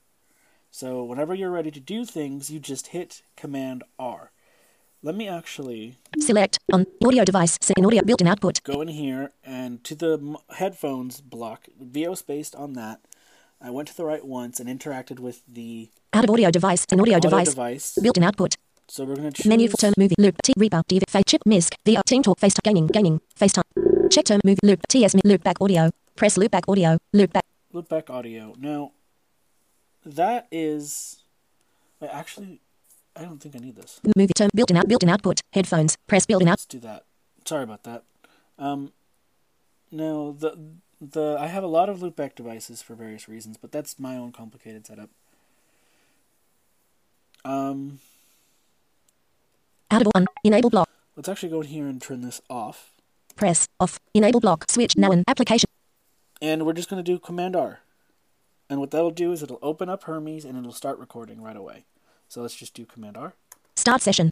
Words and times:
So 0.71 1.03
whenever 1.03 1.35
you're 1.35 1.51
ready 1.51 1.71
to 1.71 1.79
do 1.79 2.05
things, 2.05 2.49
you 2.49 2.59
just 2.59 2.87
hit 2.87 3.23
Command 3.35 3.83
R. 3.99 4.31
Let 5.05 5.15
me 5.15 5.27
actually 5.27 5.97
Select. 6.17 6.59
On. 6.71 6.85
Audio 7.05 7.25
device. 7.25 7.57
Set 7.61 7.77
in 7.77 7.85
audio 7.85 8.01
built-in 8.03 8.25
output. 8.25 8.63
go 8.63 8.79
in 8.79 8.87
here 8.87 9.31
and 9.43 9.83
to 9.83 9.95
the 9.95 10.37
headphones 10.55 11.19
block, 11.19 11.67
VO 11.77 12.15
spaced 12.15 12.55
on 12.55 12.71
that. 12.73 13.01
I 13.59 13.69
went 13.69 13.89
to 13.89 13.97
the 13.97 14.05
right 14.05 14.25
once 14.25 14.61
and 14.61 14.69
interacted 14.69 15.19
with 15.19 15.41
the 15.45 15.89
Out 16.13 16.23
of 16.23 16.29
audio 16.29 16.51
device. 16.51 16.85
An 16.89 17.01
audio, 17.01 17.17
audio 17.17 17.29
device. 17.29 17.49
device. 17.49 17.97
Built-in 18.01 18.23
output. 18.23 18.55
So 18.87 19.03
we're 19.03 19.15
going 19.15 19.29
to 19.29 19.41
choose 19.43 19.45
Menu 19.45 19.67
for 19.67 19.75
term 19.75 19.93
movie 19.97 20.15
loop 20.17 20.41
T 20.41 20.53
Reaper 20.55 20.81
DV 20.89 21.03
Face 21.09 21.23
Chip 21.27 21.41
Misc 21.45 21.73
VR 21.85 22.03
Team 22.05 22.23
Talk 22.23 22.39
FaceTime 22.39 22.63
Gaming 22.63 22.87
Gaming 22.87 23.19
FaceTime 23.37 24.09
Check 24.09 24.25
term 24.25 24.39
movie 24.45 24.59
loop 24.63 24.87
TS 24.87 25.15
loop 25.25 25.43
back 25.43 25.57
audio 25.59 25.89
press 26.15 26.37
loop 26.37 26.51
back 26.51 26.63
audio 26.69 26.97
loop 27.11 27.33
back 27.33 27.43
loop 27.73 27.89
back 27.89 28.09
audio. 28.09 28.53
Now, 28.57 28.91
that 30.05 30.47
is. 30.51 31.23
Wait, 31.99 32.09
actually, 32.09 32.61
I 33.15 33.23
don't 33.23 33.39
think 33.39 33.55
I 33.55 33.59
need 33.59 33.75
this. 33.75 33.99
movie 34.15 34.33
term 34.35 34.49
built-in 34.55 34.77
out 34.77 34.87
built-in 34.87 35.09
output 35.09 35.41
headphones 35.53 35.97
press 36.07 36.25
built-in 36.25 36.47
out 36.47 36.53
Let's 36.53 36.65
do 36.65 36.79
that. 36.79 37.05
Sorry 37.45 37.63
about 37.63 37.83
that. 37.83 38.03
Um, 38.57 38.91
now 39.91 40.35
the 40.37 40.57
the 40.99 41.37
I 41.39 41.47
have 41.47 41.63
a 41.63 41.67
lot 41.67 41.89
of 41.89 41.99
loopback 41.99 42.35
devices 42.35 42.81
for 42.81 42.95
various 42.95 43.27
reasons, 43.27 43.57
but 43.57 43.71
that's 43.71 43.99
my 43.99 44.15
own 44.15 44.31
complicated 44.31 44.87
setup. 44.87 45.09
Um, 47.45 47.99
out 49.91 50.01
of 50.01 50.07
on 50.15 50.25
enable 50.43 50.69
block 50.69 50.89
let's 51.17 51.27
actually 51.27 51.49
go 51.49 51.61
in 51.61 51.67
here 51.67 51.87
and 51.87 52.01
turn 52.01 52.21
this 52.21 52.41
off, 52.49 52.93
press 53.35 53.67
off 53.79 53.99
enable 54.13 54.39
block 54.39 54.65
switch 54.69 54.95
now 54.97 55.11
an 55.11 55.23
application 55.27 55.67
and 56.41 56.65
we're 56.65 56.73
just 56.73 56.89
going 56.89 57.03
to 57.03 57.11
do 57.11 57.19
Command 57.19 57.55
R, 57.55 57.79
and 58.69 58.79
what 58.79 58.91
that'll 58.91 59.11
do 59.11 59.31
is 59.31 59.41
it'll 59.41 59.59
open 59.61 59.87
up 59.89 60.03
Hermes 60.03 60.45
and 60.45 60.57
it'll 60.57 60.73
start 60.73 60.99
recording 60.99 61.41
right 61.41 61.55
away. 61.55 61.85
So 62.33 62.41
let's 62.41 62.55
just 62.55 62.73
do 62.73 62.83
Command 62.83 63.15
R. 63.15 63.35
start 63.75 64.01
session 64.01 64.31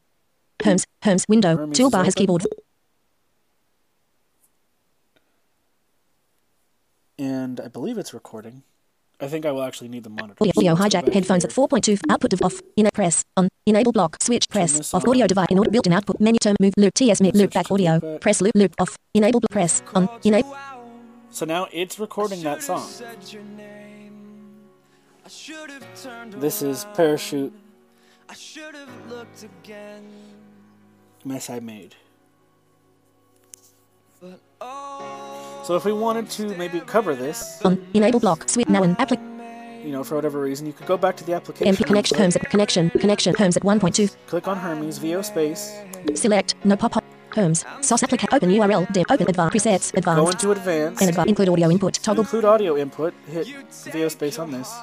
Hermes 0.63 0.87
Hermes 1.03 1.23
window 1.29 1.55
Hermes 1.55 1.77
toolbar 1.77 2.03
has 2.03 2.15
keyboard 2.15 2.47
and 7.19 7.59
I 7.59 7.67
believe 7.67 7.99
it's 7.99 8.11
recording. 8.11 8.63
I 9.19 9.27
think 9.27 9.45
I 9.45 9.51
will 9.51 9.61
actually 9.61 9.89
need 9.89 10.03
the 10.03 10.09
monitor. 10.09 10.35
audio, 10.41 10.51
So 10.55 10.61
audio 10.61 10.75
hijack 10.75 11.13
headphones 11.13 11.43
here. 11.43 11.51
at 11.51 11.69
4.2 11.69 11.99
output 12.09 12.33
of 12.33 12.41
off 12.41 12.59
in 12.75 12.87
a 12.87 12.91
press 12.91 13.23
on 13.37 13.49
enable 13.67 13.91
block 13.91 14.17
switch 14.19 14.49
press 14.49 14.77
this 14.77 14.95
off 14.95 15.07
audio 15.07 15.27
device 15.27 15.49
in 15.51 15.59
order 15.59 15.69
built-in 15.69 15.93
output 15.93 16.19
menu 16.19 16.39
term 16.39 16.55
move 16.59 16.73
loop 16.77 16.95
TS 16.95 17.21
mid 17.21 17.35
loop 17.35 17.53
back 17.53 17.69
audio 17.69 17.99
loopback. 17.99 18.19
press 18.21 18.41
loop 18.41 18.55
loop 18.55 18.73
off 18.79 18.97
enable 19.13 19.41
bl- 19.41 19.45
press 19.51 19.83
on 19.93 20.09
enable 20.23 20.57
So 21.29 21.45
now 21.45 21.67
it's 21.71 21.99
recording 21.99 22.41
that 22.41 22.63
song. 22.63 22.89
This 26.39 26.63
is 26.63 26.85
Parachute 26.95 27.53
I 28.31 28.33
should 28.33 28.75
have 28.75 29.09
looked 29.09 29.43
again, 29.43 30.07
Mess 31.25 31.49
I 31.49 31.59
Made. 31.59 31.95
but 34.21 34.39
oh, 34.61 35.63
So 35.65 35.75
if 35.75 35.83
we 35.83 35.91
wanted 35.91 36.29
to 36.29 36.55
maybe 36.55 36.79
cover 36.79 37.13
this, 37.13 37.61
on 37.65 37.85
enable 37.93 38.21
block 38.21 38.47
switch 38.47 38.69
now 38.69 38.83
an 38.83 38.95
application 38.99 39.27
you 39.83 39.91
know, 39.91 40.03
for 40.03 40.15
whatever 40.15 40.39
reason, 40.39 40.65
you 40.67 40.71
could 40.71 40.85
go 40.87 40.95
back 40.95 41.17
to 41.17 41.25
the 41.25 41.33
application. 41.33 41.75
MP 41.75 41.85
connection 41.85 42.15
and 42.15 42.23
homes 42.23 42.35
at 42.37 42.49
connection 42.49 42.89
connection 42.91 43.35
homes 43.35 43.57
at 43.57 43.63
1.2 43.63 44.15
Click 44.27 44.47
on 44.47 44.55
Hermes, 44.55 44.99
VO 44.99 45.21
space, 45.23 45.75
select 46.15 46.55
no 46.63 46.77
pop 46.77 46.95
up 46.95 47.03
homes 47.33 47.65
source 47.81 48.01
application 48.01 48.29
open 48.31 48.49
URL 48.49 48.89
dim 48.93 49.03
open 49.09 49.27
advanced 49.27 49.57
presets 49.57 49.91
go 49.91 49.97
advanced 49.97 50.33
into 50.35 50.51
Advanced, 50.51 51.01
and 51.01 51.09
advanced 51.09 51.29
include 51.29 51.49
audio 51.49 51.69
input 51.69 51.95
toggle 51.95 52.23
include 52.23 52.45
audio 52.45 52.77
input, 52.77 53.13
hit 53.27 53.47
VO 53.91 54.07
space 54.07 54.39
on 54.39 54.51
this. 54.51 54.73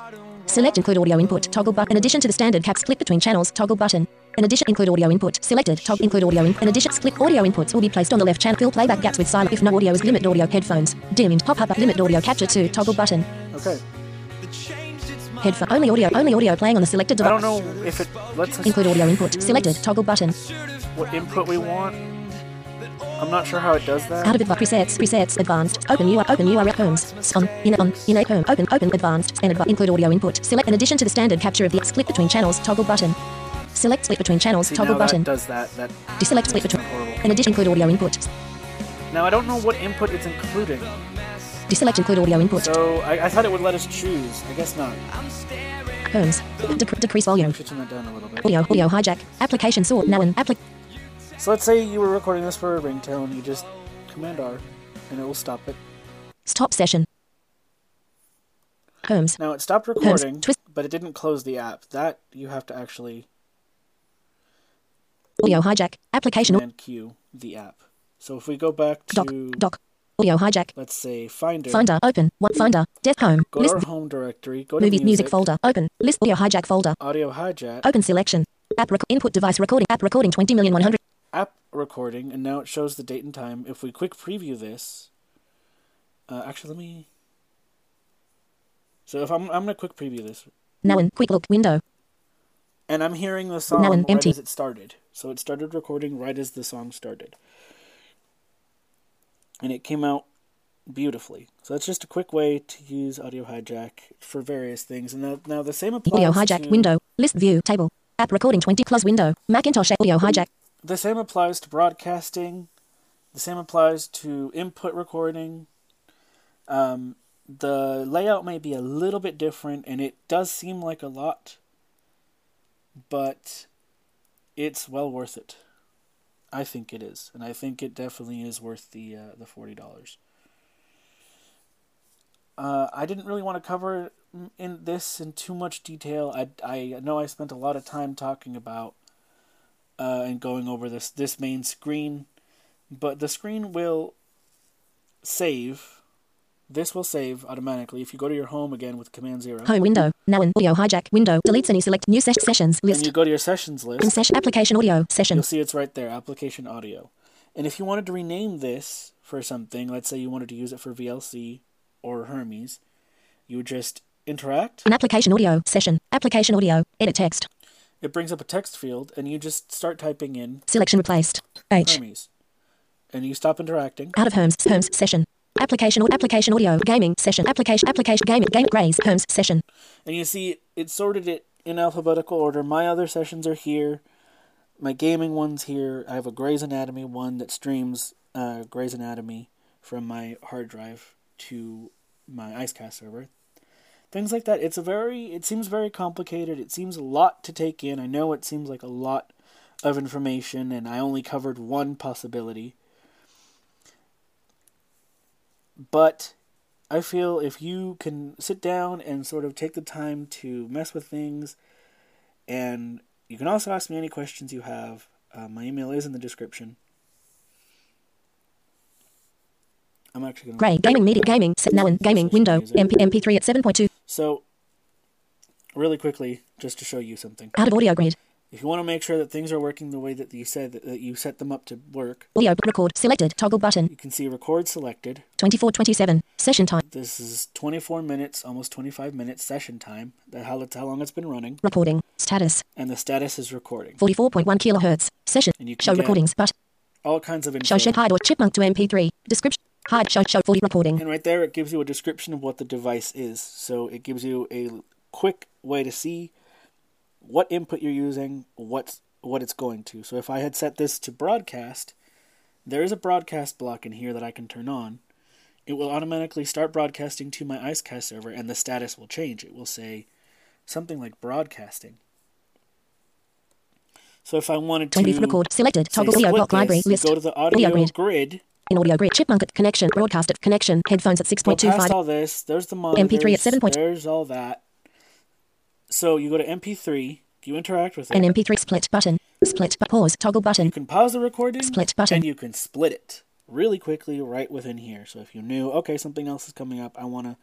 Select 0.48 0.78
include 0.78 0.98
audio 0.98 1.18
input 1.18 1.42
toggle 1.52 1.72
button. 1.72 1.92
In 1.92 1.96
addition 1.96 2.20
to 2.20 2.28
the 2.28 2.32
standard 2.32 2.62
cap 2.62 2.78
split 2.78 2.98
between 2.98 3.20
channels 3.20 3.50
toggle 3.50 3.76
button. 3.76 4.06
In 4.36 4.44
addition 4.44 4.66
include 4.68 4.88
audio 4.88 5.10
input. 5.10 5.42
Selected 5.44 5.78
toggle 5.78 6.04
include 6.04 6.24
audio 6.24 6.44
input. 6.44 6.62
In 6.62 6.68
addition 6.68 6.92
split 6.92 7.20
audio 7.20 7.42
inputs 7.42 7.74
will 7.74 7.80
be 7.80 7.88
placed 7.88 8.12
on 8.12 8.18
the 8.18 8.24
left 8.24 8.40
channel. 8.40 8.58
Fill 8.58 8.72
playback 8.72 9.00
gaps 9.00 9.18
with 9.18 9.28
silent. 9.28 9.52
If 9.52 9.62
no 9.62 9.74
audio 9.74 9.92
is 9.92 10.04
limit 10.04 10.26
audio 10.26 10.46
headphones. 10.46 10.94
Dimmed 11.14 11.44
pop 11.44 11.60
up 11.60 11.76
limit 11.76 12.00
audio 12.00 12.20
capture 12.20 12.46
to 12.46 12.68
toggle 12.68 12.94
button. 12.94 13.24
Okay. 13.54 13.78
headphone 15.42 15.72
only 15.72 15.90
audio 15.90 16.10
only 16.14 16.34
audio 16.34 16.56
playing 16.56 16.76
on 16.76 16.82
the 16.82 16.86
selected 16.86 17.16
device. 17.16 17.32
I 17.32 17.40
don't 17.40 17.64
know 17.64 17.82
if 17.84 18.00
it 18.00 18.08
lets 18.36 18.58
us 18.58 18.66
include 18.66 18.88
audio 18.88 19.06
input. 19.06 19.40
Selected 19.42 19.76
toggle 19.76 20.02
button. 20.02 20.30
What 20.96 21.14
input 21.14 21.46
we 21.46 21.58
want. 21.58 22.17
I'm 23.20 23.30
not 23.30 23.46
sure 23.46 23.58
how 23.60 23.72
it 23.74 23.84
does 23.84 24.02
Out 24.04 24.10
that. 24.24 24.34
of 24.34 24.40
advanced 24.40 24.62
presets, 24.62 24.96
presets, 24.98 25.38
advanced, 25.38 25.84
open 25.90 26.06
URL, 26.08 26.28
open 26.30 26.46
URL 26.46 26.72
homes, 26.74 27.32
on, 27.34 27.48
in, 27.64 27.74
on, 27.80 27.92
in 28.06 28.16
a 28.16 28.22
home, 28.24 28.44
open, 28.48 28.66
open, 28.70 28.90
advanced, 28.94 29.40
and 29.42 29.52
adva- 29.56 29.66
include 29.66 29.90
audio 29.90 30.10
input. 30.12 30.44
Select 30.44 30.68
in 30.68 30.74
addition 30.74 30.96
to 30.98 31.04
the 31.04 31.10
standard 31.10 31.40
capture 31.40 31.64
of 31.64 31.72
the 31.72 31.84
split 31.84 32.06
between 32.06 32.28
channels, 32.28 32.58
toggle 32.60 32.84
button. 32.84 33.14
Select 33.74 34.04
split 34.04 34.18
between 34.18 34.38
channels, 34.38 34.68
See, 34.68 34.74
toggle 34.76 34.94
now 34.94 34.98
button. 35.00 35.22
that 35.24 35.30
does 35.32 35.46
that. 35.46 35.70
That 35.76 35.90
Deselect 36.20 36.46
split 36.48 36.62
between. 36.62 36.84
horrible. 36.84 37.12
In 37.24 37.30
addition, 37.32 37.50
include 37.52 37.68
audio 37.68 37.88
input. 37.88 38.18
Now 39.12 39.24
I 39.24 39.30
don't 39.30 39.46
know 39.46 39.58
what 39.60 39.76
input 39.76 40.10
it's 40.10 40.26
including, 40.26 40.80
Deselect 41.68 41.98
include 41.98 42.18
audio 42.20 42.40
input. 42.40 42.64
so 42.64 42.98
I, 43.00 43.26
I 43.26 43.28
thought 43.28 43.44
it 43.44 43.52
would 43.52 43.60
let 43.60 43.74
us 43.74 43.86
choose. 43.86 44.42
I 44.48 44.52
guess 44.54 44.76
not. 44.76 44.92
Homes. 46.12 46.40
Dec- 46.58 47.00
decrease 47.00 47.26
volume. 47.26 47.52
Should 47.52 47.66
turn 47.66 47.78
that 47.78 47.90
down 47.90 48.06
a 48.06 48.14
little 48.14 48.28
bit. 48.28 48.44
Audio, 48.44 48.60
audio 48.60 48.88
hijack. 48.88 49.18
Application 49.40 49.84
sort. 49.84 50.08
Now 50.08 50.20
an 50.22 50.32
applic. 50.34 50.56
So 51.38 51.50
let's 51.52 51.64
say 51.64 51.82
you 51.82 52.00
were 52.00 52.10
recording 52.10 52.44
this 52.44 52.56
for 52.56 52.76
a 52.76 52.80
ringtone. 52.80 53.34
You 53.34 53.42
just 53.42 53.64
Command 54.08 54.40
R, 54.40 54.58
and 55.10 55.20
it 55.20 55.24
will 55.24 55.34
stop 55.34 55.60
it. 55.68 55.76
Stop 56.44 56.74
session. 56.74 57.04
Homes. 59.06 59.38
Now 59.38 59.52
it 59.52 59.60
stopped 59.60 59.86
recording, 59.88 60.40
twist- 60.40 60.58
but 60.74 60.84
it 60.84 60.90
didn't 60.90 61.12
close 61.12 61.44
the 61.44 61.56
app. 61.58 61.84
That 61.90 62.18
you 62.32 62.48
have 62.48 62.66
to 62.66 62.76
actually 62.76 63.26
Audio 65.42 65.60
hijack. 65.60 65.94
Application. 66.12 66.56
Command 66.56 66.76
Q 66.76 67.14
the 67.32 67.56
app. 67.56 67.76
So 68.18 68.36
if 68.36 68.48
we 68.48 68.56
go 68.56 68.72
back 68.72 69.06
to 69.06 69.14
Dock. 69.16 69.32
Dock. 69.58 69.78
Audio 70.18 70.36
hijack. 70.36 70.72
let's 70.74 70.94
say 70.94 71.28
Finder, 71.28 71.70
Finder. 71.70 72.00
Open. 72.02 72.30
One. 72.40 72.52
Finder. 72.54 72.84
Desk 73.02 73.20
home. 73.20 73.44
go 73.52 73.60
to 73.60 73.62
List. 73.62 73.74
our 73.76 73.80
home 73.82 74.08
directory, 74.08 74.64
go 74.64 74.80
to 74.80 74.84
Movie 74.84 74.96
music, 74.96 75.04
music 75.04 75.28
folder. 75.28 75.56
Open. 75.62 75.86
List 76.00 76.18
audio 76.20 76.34
hijack 76.34 76.66
folder. 76.66 76.94
audio 77.00 77.30
hijack, 77.30 77.86
Open 77.86 78.02
selection. 78.02 78.44
App 78.76 78.90
rec- 78.90 79.04
input 79.08 79.32
device 79.32 79.60
recording. 79.60 79.86
App 79.88 80.02
recording 80.02 80.32
20,100. 80.32 80.98
App 81.32 81.52
recording, 81.72 82.32
and 82.32 82.42
now 82.42 82.60
it 82.60 82.68
shows 82.68 82.96
the 82.96 83.02
date 83.02 83.24
and 83.24 83.34
time. 83.34 83.64
If 83.68 83.82
we 83.82 83.92
quick 83.92 84.14
preview 84.16 84.58
this, 84.58 85.10
uh, 86.28 86.42
actually 86.46 86.68
let 86.70 86.78
me. 86.78 87.08
So 89.04 89.22
if 89.22 89.30
I'm 89.30 89.44
I'm 89.44 89.62
gonna 89.62 89.74
quick 89.74 89.96
preview 89.96 90.26
this, 90.26 90.46
Now 90.82 90.98
in 90.98 91.10
quick 91.10 91.30
look 91.30 91.44
window. 91.48 91.80
and 92.88 93.02
I'm 93.02 93.14
hearing 93.14 93.48
the 93.48 93.60
song 93.60 93.82
Now 93.82 93.92
an 93.92 94.00
right 94.00 94.10
empty. 94.10 94.30
as 94.30 94.38
it 94.38 94.48
started. 94.48 94.94
So 95.12 95.30
it 95.30 95.38
started 95.38 95.74
recording 95.74 96.18
right 96.18 96.38
as 96.38 96.52
the 96.52 96.64
song 96.64 96.92
started. 96.92 97.36
and 99.60 99.72
it 99.72 99.82
came 99.82 100.04
out 100.04 100.24
beautifully. 100.92 101.48
So 101.62 101.74
that's 101.74 101.84
just 101.86 102.04
a 102.04 102.06
quick 102.06 102.32
way 102.32 102.60
to 102.60 102.84
use 102.84 103.18
Audio 103.18 103.44
Hijack 103.44 103.90
for 104.20 104.40
various 104.40 104.84
things. 104.84 105.12
And 105.12 105.20
now, 105.22 105.40
now 105.46 105.62
the 105.62 105.72
same 105.72 105.94
applies 105.94 106.14
Audio 106.24 106.32
hijack 106.32 106.62
to, 106.62 106.68
window. 106.68 106.98
List 107.18 107.34
view 107.34 107.60
table. 107.64 107.88
App 108.20 108.30
recording 108.30 108.60
20 108.60 108.84
close 108.84 109.04
window. 109.04 109.34
Macintosh 109.48 109.90
audio 110.00 110.16
hijack. 110.18 110.46
The 110.82 110.96
same 110.96 111.18
applies 111.18 111.60
to 111.60 111.68
broadcasting. 111.68 112.68
The 113.34 113.40
same 113.40 113.58
applies 113.58 114.06
to 114.08 114.50
input 114.54 114.94
recording. 114.94 115.66
Um, 116.66 117.16
the 117.48 118.04
layout 118.06 118.44
may 118.44 118.58
be 118.58 118.74
a 118.74 118.80
little 118.80 119.20
bit 119.20 119.38
different, 119.38 119.84
and 119.86 120.00
it 120.00 120.16
does 120.28 120.50
seem 120.50 120.80
like 120.80 121.02
a 121.02 121.08
lot, 121.08 121.56
but 123.08 123.66
it's 124.56 124.88
well 124.88 125.10
worth 125.10 125.36
it. 125.36 125.56
I 126.52 126.64
think 126.64 126.92
it 126.92 127.02
is, 127.02 127.30
and 127.34 127.42
I 127.42 127.52
think 127.52 127.82
it 127.82 127.94
definitely 127.94 128.42
is 128.42 128.60
worth 128.60 128.90
the 128.90 129.16
uh, 129.16 129.30
the 129.38 129.46
forty 129.46 129.74
dollars. 129.74 130.16
Uh, 132.56 132.88
I 132.92 133.06
didn't 133.06 133.26
really 133.26 133.42
want 133.42 133.62
to 133.62 133.66
cover 133.66 134.10
in 134.58 134.84
this 134.84 135.20
in 135.20 135.32
too 135.32 135.54
much 135.54 135.82
detail. 135.82 136.32
I, 136.34 136.48
I 136.64 137.00
know 137.00 137.18
I 137.18 137.26
spent 137.26 137.52
a 137.52 137.56
lot 137.56 137.76
of 137.76 137.84
time 137.84 138.14
talking 138.14 138.56
about 138.56 138.94
uh, 139.98 140.22
and 140.26 140.40
going 140.40 140.68
over 140.68 140.88
this 140.88 141.10
this 141.10 141.38
main 141.40 141.62
screen, 141.62 142.26
but 142.90 143.18
the 143.18 143.28
screen 143.28 143.72
will 143.72 144.14
save. 145.22 145.94
This 146.70 146.94
will 146.94 147.04
save 147.04 147.46
automatically 147.46 148.02
if 148.02 148.12
you 148.12 148.18
go 148.18 148.28
to 148.28 148.34
your 148.34 148.46
home 148.46 148.74
again 148.74 148.98
with 148.98 149.10
Command 149.10 149.42
Zero, 149.42 149.64
Home 149.64 149.80
window. 149.80 150.12
Now 150.26 150.42
in 150.42 150.52
audio 150.54 150.74
hijack 150.74 151.10
window. 151.12 151.40
Deletes 151.46 151.70
any 151.70 151.80
select 151.80 152.06
new 152.08 152.20
ses- 152.20 152.42
sessions 152.44 152.78
and 152.82 152.90
list. 152.90 153.06
you 153.06 153.12
go 153.12 153.24
to 153.24 153.30
your 153.30 153.38
sessions 153.38 153.84
list. 153.84 154.04
In 154.04 154.10
session 154.10 154.36
application 154.36 154.76
audio 154.76 155.06
session. 155.08 155.38
You'll 155.38 155.44
see 155.44 155.60
it's 155.60 155.72
right 155.74 155.92
there, 155.94 156.08
application 156.10 156.66
audio. 156.66 157.10
And 157.56 157.66
if 157.66 157.78
you 157.78 157.86
wanted 157.86 158.04
to 158.06 158.12
rename 158.12 158.58
this 158.58 159.12
for 159.22 159.40
something, 159.42 159.88
let's 159.88 160.08
say 160.10 160.18
you 160.18 160.28
wanted 160.28 160.50
to 160.50 160.54
use 160.54 160.72
it 160.72 160.78
for 160.80 160.92
VLC 160.92 161.60
or 162.02 162.26
Hermes, 162.26 162.80
you 163.46 163.56
would 163.56 163.66
just 163.66 164.02
interact. 164.26 164.82
An 164.84 164.92
application 164.92 165.32
audio 165.32 165.62
session. 165.64 165.98
Application 166.12 166.54
audio. 166.54 166.84
Edit 167.00 167.14
text. 167.16 167.48
It 168.00 168.12
brings 168.12 168.30
up 168.30 168.40
a 168.40 168.44
text 168.44 168.78
field, 168.78 169.12
and 169.16 169.28
you 169.28 169.38
just 169.38 169.72
start 169.72 169.98
typing 169.98 170.36
in 170.36 170.62
Selection 170.66 170.98
replaced. 170.98 171.42
H. 171.70 171.96
Hermes. 171.96 172.28
And 173.12 173.26
you 173.26 173.34
stop 173.34 173.58
interacting. 173.58 174.12
Out 174.16 174.26
of 174.26 174.34
homes. 174.34 174.56
Homes 174.68 174.94
session. 174.96 175.24
Application 175.60 176.02
or 176.02 176.08
application 176.12 176.54
audio 176.54 176.78
gaming 176.78 177.14
session. 177.18 177.48
Application 177.48 177.88
application 177.88 178.24
game 178.24 178.42
game 178.44 178.66
grays 178.70 179.00
homes 179.04 179.24
session. 179.28 179.62
And 180.06 180.14
you 180.14 180.24
see 180.24 180.58
it 180.76 180.90
sorted 180.90 181.26
it 181.26 181.46
in 181.64 181.78
alphabetical 181.78 182.38
order. 182.38 182.62
My 182.62 182.86
other 182.86 183.06
sessions 183.06 183.46
are 183.46 183.54
here. 183.54 184.00
My 184.78 184.92
gaming 184.92 185.32
one's 185.32 185.64
here. 185.64 186.04
I 186.08 186.14
have 186.14 186.26
a 186.26 186.32
Grey's 186.32 186.62
Anatomy 186.62 187.04
one 187.04 187.38
that 187.38 187.50
streams 187.50 188.14
uh, 188.34 188.64
Grey's 188.70 188.94
Anatomy 188.94 189.50
from 189.80 190.06
my 190.06 190.36
hard 190.44 190.68
drive 190.68 191.16
to 191.38 191.90
my 192.28 192.52
IceCast 192.52 192.92
server. 192.92 193.28
Things 194.10 194.32
like 194.32 194.44
that. 194.46 194.60
It's 194.60 194.78
a 194.78 194.82
very. 194.82 195.26
It 195.34 195.44
seems 195.44 195.66
very 195.66 195.90
complicated. 195.90 196.58
It 196.58 196.72
seems 196.72 196.96
a 196.96 197.02
lot 197.02 197.44
to 197.44 197.52
take 197.52 197.84
in. 197.84 198.00
I 198.00 198.06
know 198.06 198.32
it 198.32 198.44
seems 198.44 198.68
like 198.68 198.82
a 198.82 198.86
lot 198.86 199.32
of 199.82 199.98
information, 199.98 200.72
and 200.72 200.88
I 200.88 200.98
only 200.98 201.22
covered 201.22 201.58
one 201.58 201.94
possibility. 201.94 202.74
But 205.90 206.34
I 206.90 207.02
feel 207.02 207.38
if 207.38 207.60
you 207.60 207.96
can 208.00 208.38
sit 208.40 208.62
down 208.62 209.00
and 209.00 209.26
sort 209.26 209.44
of 209.44 209.54
take 209.54 209.74
the 209.74 209.82
time 209.82 210.26
to 210.26 210.66
mess 210.68 210.94
with 210.94 211.06
things, 211.06 211.56
and 212.48 213.00
you 213.28 213.36
can 213.36 213.46
also 213.46 213.72
ask 213.72 213.90
me 213.90 213.96
any 213.96 214.08
questions 214.08 214.52
you 214.52 214.62
have. 214.62 215.06
Uh, 215.34 215.48
my 215.48 215.64
email 215.64 215.90
is 215.90 216.06
in 216.06 216.12
the 216.12 216.18
description. 216.18 216.76
I'm 220.14 220.24
actually 220.24 220.52
going 220.52 220.58
Gray 220.58 220.78
gaming 220.78 221.04
media 221.04 221.22
gaming 221.22 221.54
set 221.58 221.74
now 221.74 221.86
in 221.86 221.96
gaming 221.96 222.30
window. 222.30 222.60
MP 222.60 222.92
MP3 222.92 223.36
at 223.36 223.42
7.2. 223.42 223.87
So, 224.08 224.44
really 225.74 225.98
quickly, 225.98 226.40
just 226.58 226.78
to 226.78 226.84
show 226.86 226.98
you 226.98 227.14
something. 227.16 227.50
Out 227.58 227.68
of 227.68 227.74
audio 227.74 227.94
grid. 227.94 228.16
If 228.50 228.62
you 228.62 228.68
want 228.68 228.80
to 228.80 228.84
make 228.84 229.02
sure 229.02 229.18
that 229.18 229.30
things 229.30 229.52
are 229.52 229.60
working 229.60 229.90
the 229.90 229.98
way 229.98 230.14
that 230.14 230.32
you 230.32 230.46
said 230.46 230.72
that, 230.72 231.00
you 231.00 231.14
set 231.14 231.38
them 231.38 231.52
up 231.52 231.66
to 231.66 231.78
work, 231.92 232.30
Audio 232.34 232.54
record 232.64 232.96
selected 232.96 233.34
toggle 233.36 233.58
button. 233.58 233.88
you 233.90 233.96
can 233.96 234.10
see 234.10 234.26
record 234.26 234.66
selected. 234.66 235.16
2427 235.36 236.22
session 236.38 236.64
time. 236.64 236.80
This 236.90 237.20
is 237.20 237.48
24 237.52 238.00
minutes, 238.00 238.46
almost 238.46 238.72
25 238.72 239.12
minutes 239.14 239.44
session 239.44 239.78
time. 239.78 240.14
That 240.30 240.46
how 240.46 240.56
that's 240.56 240.74
how 240.74 240.86
long 240.86 241.02
it's 241.02 241.10
been 241.10 241.28
running, 241.28 241.60
Recording 241.62 242.00
status 242.16 242.62
and 242.78 242.88
the 242.88 242.96
status 242.96 243.38
is 243.38 243.52
recording. 243.52 243.98
44.1 243.98 244.44
kilohertz. 244.56 245.10
Session. 245.26 245.52
And 245.60 245.68
you 245.68 245.76
can 245.76 245.84
Show 245.84 245.94
recordings 246.00 246.32
but 246.32 246.50
All 247.04 247.20
kinds 247.20 247.46
of 247.46 247.54
info. 247.54 247.66
show 247.66 247.76
shed 247.76 247.96
hide 247.96 248.12
or 248.12 248.18
chipmunk 248.18 248.54
to 248.54 248.62
MP3. 248.62 249.10
Description. 249.28 249.62
Show 249.88 250.22
show 250.28 250.40
40 250.44 250.60
recording. 250.62 251.00
And 251.00 251.08
right 251.08 251.24
there, 251.24 251.42
it 251.42 251.54
gives 251.54 251.72
you 251.72 251.80
a 251.80 251.84
description 251.84 252.34
of 252.34 252.42
what 252.42 252.58
the 252.58 252.64
device 252.64 253.10
is. 253.14 253.40
So 253.40 253.88
it 253.88 254.02
gives 254.02 254.22
you 254.22 254.46
a 254.52 254.70
quick 255.12 255.48
way 255.62 255.82
to 255.82 255.90
see 255.90 256.30
what 257.20 257.46
input 257.48 257.80
you're 257.80 257.90
using, 257.90 258.44
what's 258.56 259.00
what 259.22 259.42
it's 259.42 259.54
going 259.54 259.84
to. 259.84 260.02
So 260.02 260.16
if 260.16 260.28
I 260.28 260.40
had 260.40 260.54
set 260.54 260.76
this 260.76 260.98
to 261.00 261.10
broadcast, 261.10 261.94
there 262.66 262.82
is 262.82 262.92
a 262.92 262.96
broadcast 262.96 263.56
block 263.56 263.86
in 263.86 263.92
here 263.92 264.12
that 264.12 264.22
I 264.22 264.30
can 264.30 264.46
turn 264.46 264.68
on. 264.68 264.98
It 265.66 265.72
will 265.72 265.90
automatically 265.90 266.44
start 266.44 266.70
broadcasting 266.72 267.30
to 267.32 267.46
my 267.46 267.56
IceCast 267.56 268.04
server, 268.04 268.30
and 268.30 268.48
the 268.48 268.54
status 268.54 268.98
will 268.98 269.06
change. 269.06 269.42
It 269.42 269.54
will 269.54 269.66
say 269.66 270.06
something 270.66 271.00
like 271.00 271.18
broadcasting. 271.22 271.96
So 274.22 274.36
if 274.36 274.50
I 274.50 274.58
wanted 274.58 274.92
to 274.92 275.18
record 275.18 275.50
selected 275.50 275.88
toggle 275.90 276.14
audio 276.14 276.30
block 276.30 276.52
library 276.52 276.82
list. 276.84 277.04
go 277.04 277.14
to 277.14 277.20
the 277.20 277.34
audio, 277.34 277.70
grid. 277.70 277.92
grid 277.94 278.40
In 278.70 278.76
audio 278.76 278.96
grid 278.98 279.12
chipmunk 279.12 279.42
at 279.42 279.54
connection 279.54 279.88
broadcast 279.94 280.30
at 280.30 280.40
connection 280.42 280.82
headphones 280.88 281.20
at 281.20 281.26
Go 281.42 281.56
past 281.56 281.64
6.25. 281.64 281.90
all 281.90 282.04
this. 282.04 282.42
There's 282.42 282.66
the 282.66 282.76
monitors. 282.76 283.08
MP3 283.20 283.32
at 283.34 283.40
7 283.40 283.60
point- 283.60 283.74
There's 283.74 284.06
all 284.06 284.26
that. 284.26 284.62
So 285.88 286.18
you 286.18 286.28
go 286.28 286.36
to 286.36 286.44
MP3. 286.44 287.20
You 287.44 287.56
interact 287.56 287.96
with 287.96 288.10
it. 288.10 288.14
An 288.16 288.24
MP3 288.24 288.58
split 288.58 288.90
button. 288.90 289.16
Split 289.42 289.76
but 289.80 289.88
pause 289.88 290.16
toggle 290.18 290.42
button. 290.42 290.66
you 290.66 290.70
can 290.72 290.84
pause 290.84 291.14
the 291.14 291.20
recording. 291.20 291.62
Split 291.62 291.94
button. 291.96 292.16
And 292.16 292.24
you 292.24 292.34
can 292.34 292.52
split 292.52 292.92
it 292.92 293.22
really 293.46 293.78
quickly 293.78 294.20
right 294.20 294.50
within 294.50 294.76
here. 294.76 295.06
So 295.06 295.20
if 295.20 295.34
you 295.34 295.40
knew, 295.40 295.70
okay, 295.70 295.96
something 295.96 296.28
else 296.28 296.46
is 296.46 296.52
coming 296.52 296.78
up. 296.78 296.98
I 296.98 297.06
want 297.06 297.26
to 297.26 297.36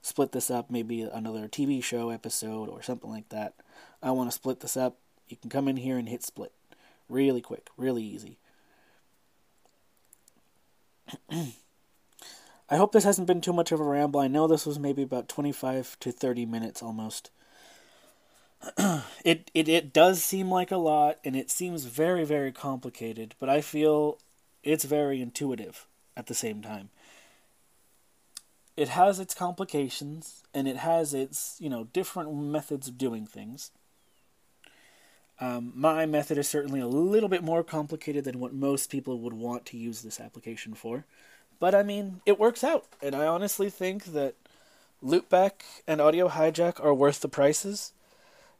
split 0.00 0.32
this 0.32 0.50
up. 0.50 0.68
Maybe 0.68 1.02
another 1.02 1.46
TV 1.46 1.80
show 1.80 2.10
episode 2.10 2.68
or 2.68 2.82
something 2.82 3.08
like 3.10 3.28
that. 3.28 3.54
I 4.02 4.10
want 4.10 4.30
to 4.30 4.34
split 4.34 4.58
this 4.60 4.76
up. 4.76 4.96
You 5.28 5.36
can 5.36 5.48
come 5.48 5.68
in 5.68 5.76
here 5.76 5.96
and 5.96 6.08
hit 6.08 6.24
split. 6.24 6.50
Really 7.08 7.40
quick. 7.40 7.68
Really 7.76 8.02
easy. 8.02 8.38
I 11.30 12.76
hope 12.76 12.92
this 12.92 13.04
hasn't 13.04 13.26
been 13.26 13.40
too 13.40 13.52
much 13.52 13.70
of 13.72 13.80
a 13.80 13.84
ramble. 13.84 14.20
I 14.20 14.28
know 14.28 14.46
this 14.46 14.64
was 14.64 14.78
maybe 14.78 15.02
about 15.02 15.28
25 15.28 15.98
to 16.00 16.12
30 16.12 16.46
minutes 16.46 16.82
almost. 16.82 17.30
it, 19.24 19.50
it 19.54 19.68
it 19.68 19.92
does 19.92 20.22
seem 20.22 20.48
like 20.50 20.70
a 20.70 20.76
lot 20.76 21.18
and 21.24 21.34
it 21.34 21.50
seems 21.50 21.84
very 21.84 22.24
very 22.24 22.52
complicated, 22.52 23.34
but 23.40 23.48
I 23.48 23.60
feel 23.60 24.18
it's 24.62 24.84
very 24.84 25.20
intuitive 25.20 25.86
at 26.16 26.26
the 26.26 26.34
same 26.34 26.62
time. 26.62 26.90
It 28.76 28.88
has 28.88 29.20
its 29.20 29.34
complications 29.34 30.42
and 30.54 30.66
it 30.66 30.76
has 30.76 31.12
its, 31.12 31.56
you 31.60 31.68
know, 31.68 31.84
different 31.92 32.34
methods 32.34 32.88
of 32.88 32.96
doing 32.96 33.26
things. 33.26 33.70
Um, 35.42 35.72
my 35.74 36.06
method 36.06 36.38
is 36.38 36.48
certainly 36.48 36.78
a 36.78 36.86
little 36.86 37.28
bit 37.28 37.42
more 37.42 37.64
complicated 37.64 38.22
than 38.22 38.38
what 38.38 38.54
most 38.54 38.90
people 38.90 39.18
would 39.18 39.32
want 39.32 39.66
to 39.66 39.76
use 39.76 40.00
this 40.00 40.20
application 40.20 40.72
for. 40.72 41.04
But 41.58 41.74
I 41.74 41.82
mean, 41.82 42.20
it 42.24 42.38
works 42.38 42.62
out, 42.62 42.86
and 43.02 43.12
I 43.16 43.26
honestly 43.26 43.68
think 43.68 44.04
that 44.04 44.36
Loopback 45.02 45.62
and 45.84 46.00
Audio 46.00 46.28
Hijack 46.28 46.78
are 46.78 46.94
worth 46.94 47.18
the 47.18 47.28
prices. 47.28 47.92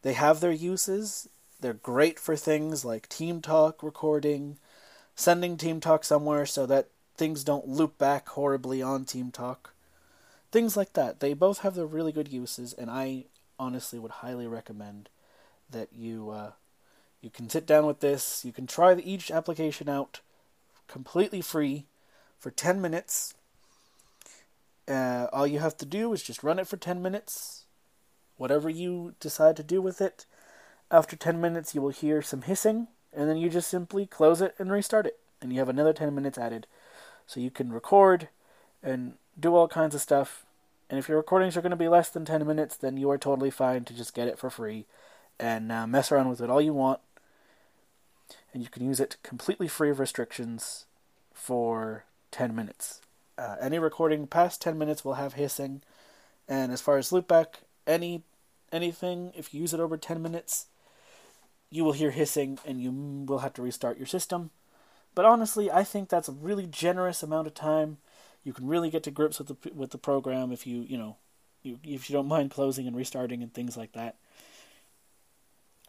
They 0.02 0.14
have 0.14 0.40
their 0.40 0.50
uses. 0.50 1.28
They're 1.60 1.72
great 1.72 2.18
for 2.18 2.34
things 2.34 2.84
like 2.84 3.08
Team 3.08 3.40
Talk 3.40 3.80
recording, 3.84 4.58
sending 5.14 5.56
Team 5.56 5.78
Talk 5.78 6.02
somewhere 6.02 6.46
so 6.46 6.66
that 6.66 6.88
things 7.16 7.44
don't 7.44 7.68
loop 7.68 7.96
back 7.96 8.28
horribly 8.30 8.82
on 8.82 9.04
Team 9.04 9.30
Talk. 9.30 9.72
Things 10.50 10.76
like 10.76 10.94
that. 10.94 11.20
They 11.20 11.32
both 11.32 11.58
have 11.58 11.76
their 11.76 11.86
really 11.86 12.10
good 12.10 12.26
uses, 12.26 12.72
and 12.72 12.90
I 12.90 13.26
honestly 13.56 14.00
would 14.00 14.10
highly 14.10 14.48
recommend 14.48 15.08
that 15.70 15.92
you 15.92 16.30
uh, 16.30 16.50
you 17.22 17.30
can 17.30 17.48
sit 17.48 17.64
down 17.64 17.86
with 17.86 18.00
this. 18.00 18.44
You 18.44 18.52
can 18.52 18.66
try 18.66 18.94
each 18.96 19.30
application 19.30 19.88
out 19.88 20.20
completely 20.88 21.40
free 21.40 21.86
for 22.38 22.50
10 22.50 22.80
minutes. 22.80 23.34
Uh, 24.88 25.28
all 25.32 25.46
you 25.46 25.60
have 25.60 25.76
to 25.78 25.86
do 25.86 26.12
is 26.12 26.22
just 26.22 26.42
run 26.42 26.58
it 26.58 26.66
for 26.66 26.76
10 26.76 27.00
minutes. 27.00 27.64
Whatever 28.36 28.68
you 28.68 29.14
decide 29.20 29.56
to 29.56 29.62
do 29.62 29.80
with 29.80 30.00
it. 30.00 30.26
After 30.90 31.14
10 31.16 31.40
minutes, 31.40 31.74
you 31.74 31.80
will 31.80 31.90
hear 31.90 32.20
some 32.20 32.42
hissing, 32.42 32.88
and 33.14 33.30
then 33.30 33.38
you 33.38 33.48
just 33.48 33.70
simply 33.70 34.04
close 34.04 34.42
it 34.42 34.54
and 34.58 34.70
restart 34.70 35.06
it. 35.06 35.18
And 35.40 35.52
you 35.52 35.60
have 35.60 35.68
another 35.68 35.92
10 35.92 36.14
minutes 36.14 36.36
added. 36.36 36.66
So 37.26 37.40
you 37.40 37.50
can 37.50 37.72
record 37.72 38.28
and 38.82 39.14
do 39.38 39.54
all 39.54 39.68
kinds 39.68 39.94
of 39.94 40.00
stuff. 40.00 40.44
And 40.90 40.98
if 40.98 41.08
your 41.08 41.16
recordings 41.18 41.56
are 41.56 41.62
going 41.62 41.70
to 41.70 41.76
be 41.76 41.88
less 41.88 42.10
than 42.10 42.24
10 42.24 42.46
minutes, 42.46 42.76
then 42.76 42.96
you 42.96 43.08
are 43.10 43.16
totally 43.16 43.50
fine 43.50 43.84
to 43.84 43.94
just 43.94 44.12
get 44.12 44.28
it 44.28 44.38
for 44.38 44.50
free 44.50 44.86
and 45.38 45.72
uh, 45.72 45.86
mess 45.86 46.12
around 46.12 46.28
with 46.28 46.40
it 46.40 46.50
all 46.50 46.60
you 46.60 46.74
want. 46.74 47.00
And 48.52 48.62
you 48.62 48.68
can 48.68 48.84
use 48.84 49.00
it 49.00 49.16
completely 49.22 49.68
free 49.68 49.90
of 49.90 50.00
restrictions 50.00 50.86
for 51.32 52.04
10 52.30 52.54
minutes. 52.54 53.00
Uh, 53.38 53.56
any 53.60 53.78
recording 53.78 54.26
past 54.26 54.60
10 54.60 54.78
minutes 54.78 55.04
will 55.04 55.14
have 55.14 55.34
hissing. 55.34 55.82
And 56.48 56.72
as 56.72 56.80
far 56.80 56.98
as 56.98 57.10
loopback, 57.10 57.46
any 57.86 58.22
anything, 58.70 59.32
if 59.36 59.52
you 59.52 59.60
use 59.60 59.74
it 59.74 59.80
over 59.80 59.96
10 59.96 60.22
minutes, 60.22 60.66
you 61.70 61.84
will 61.84 61.92
hear 61.92 62.10
hissing 62.10 62.58
and 62.66 62.80
you 62.80 62.90
will 62.90 63.38
have 63.38 63.52
to 63.54 63.62
restart 63.62 63.98
your 63.98 64.06
system. 64.06 64.50
But 65.14 65.24
honestly, 65.24 65.70
I 65.70 65.84
think 65.84 66.08
that's 66.08 66.28
a 66.28 66.32
really 66.32 66.66
generous 66.66 67.22
amount 67.22 67.46
of 67.46 67.54
time. 67.54 67.98
You 68.44 68.52
can 68.52 68.66
really 68.66 68.90
get 68.90 69.02
to 69.04 69.10
grips 69.10 69.38
with 69.38 69.48
the 69.48 69.70
with 69.72 69.90
the 69.90 69.98
program 69.98 70.52
if 70.52 70.66
you 70.66 70.82
you 70.82 70.96
know, 70.98 71.16
you, 71.62 71.78
if 71.84 72.08
you 72.08 72.14
don't 72.14 72.28
mind 72.28 72.50
closing 72.50 72.86
and 72.86 72.96
restarting 72.96 73.42
and 73.42 73.52
things 73.52 73.76
like 73.76 73.92
that. 73.92 74.16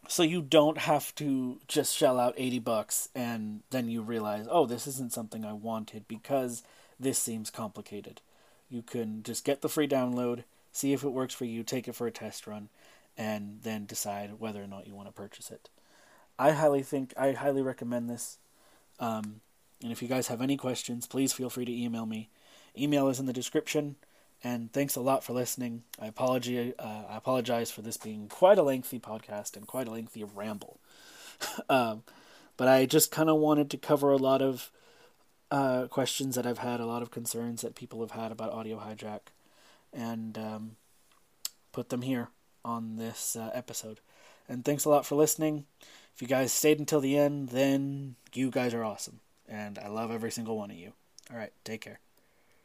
So 0.08 0.22
you 0.22 0.42
don't 0.42 0.78
have 0.78 1.14
to 1.16 1.60
just 1.66 1.96
shell 1.96 2.18
out 2.18 2.34
80 2.36 2.58
bucks 2.60 3.08
and 3.14 3.62
then 3.70 3.88
you 3.88 4.02
realize, 4.02 4.46
"Oh, 4.50 4.66
this 4.66 4.86
isn't 4.86 5.12
something 5.12 5.44
I 5.44 5.52
wanted 5.52 6.06
because 6.08 6.62
this 7.00 7.18
seems 7.18 7.50
complicated." 7.50 8.20
You 8.68 8.82
can 8.82 9.22
just 9.22 9.44
get 9.44 9.60
the 9.60 9.68
free 9.68 9.88
download, 9.88 10.44
see 10.72 10.92
if 10.92 11.04
it 11.04 11.10
works 11.10 11.34
for 11.34 11.44
you, 11.44 11.62
take 11.62 11.88
it 11.88 11.94
for 11.94 12.06
a 12.06 12.10
test 12.10 12.46
run, 12.46 12.68
and 13.16 13.60
then 13.62 13.86
decide 13.86 14.40
whether 14.40 14.62
or 14.62 14.66
not 14.66 14.86
you 14.86 14.94
want 14.94 15.08
to 15.08 15.12
purchase 15.12 15.50
it. 15.50 15.70
I 16.38 16.50
highly 16.52 16.82
think 16.82 17.14
I 17.16 17.32
highly 17.32 17.62
recommend 17.62 18.10
this. 18.10 18.38
Um, 18.98 19.40
and 19.82 19.92
if 19.92 20.02
you 20.02 20.08
guys 20.08 20.28
have 20.28 20.40
any 20.42 20.56
questions, 20.56 21.06
please 21.06 21.32
feel 21.32 21.50
free 21.50 21.64
to 21.64 21.72
email 21.72 22.06
me. 22.06 22.28
Email 22.76 23.08
is 23.08 23.20
in 23.20 23.26
the 23.26 23.32
description. 23.32 23.96
And 24.44 24.70
thanks 24.70 24.94
a 24.94 25.00
lot 25.00 25.24
for 25.24 25.32
listening. 25.32 25.84
I 25.98 26.06
apologize. 26.06 26.74
Uh, 26.78 27.04
I 27.08 27.16
apologize 27.16 27.70
for 27.70 27.80
this 27.80 27.96
being 27.96 28.28
quite 28.28 28.58
a 28.58 28.62
lengthy 28.62 29.00
podcast 29.00 29.56
and 29.56 29.66
quite 29.66 29.88
a 29.88 29.90
lengthy 29.90 30.22
ramble. 30.22 30.78
um, 31.70 32.02
but 32.58 32.68
I 32.68 32.84
just 32.84 33.10
kind 33.10 33.30
of 33.30 33.36
wanted 33.36 33.70
to 33.70 33.78
cover 33.78 34.10
a 34.10 34.18
lot 34.18 34.42
of 34.42 34.70
uh, 35.50 35.86
questions 35.86 36.34
that 36.34 36.46
I've 36.46 36.58
had, 36.58 36.80
a 36.80 36.86
lot 36.86 37.00
of 37.00 37.10
concerns 37.10 37.62
that 37.62 37.74
people 37.74 38.00
have 38.00 38.10
had 38.10 38.30
about 38.30 38.52
Audio 38.52 38.78
Hijack, 38.78 39.32
and 39.92 40.36
um, 40.36 40.76
put 41.72 41.88
them 41.88 42.02
here 42.02 42.28
on 42.64 42.96
this 42.96 43.36
uh, 43.36 43.50
episode. 43.54 44.00
And 44.48 44.64
thanks 44.64 44.84
a 44.84 44.90
lot 44.90 45.06
for 45.06 45.14
listening. 45.14 45.64
If 46.14 46.20
you 46.20 46.28
guys 46.28 46.52
stayed 46.52 46.78
until 46.78 47.00
the 47.00 47.16
end, 47.16 47.48
then 47.48 48.16
you 48.34 48.50
guys 48.50 48.74
are 48.74 48.84
awesome. 48.84 49.20
And 49.48 49.78
I 49.78 49.88
love 49.88 50.10
every 50.10 50.30
single 50.30 50.56
one 50.56 50.70
of 50.70 50.76
you. 50.76 50.92
All 51.30 51.36
right, 51.36 51.52
take 51.64 51.80
care. 51.80 52.03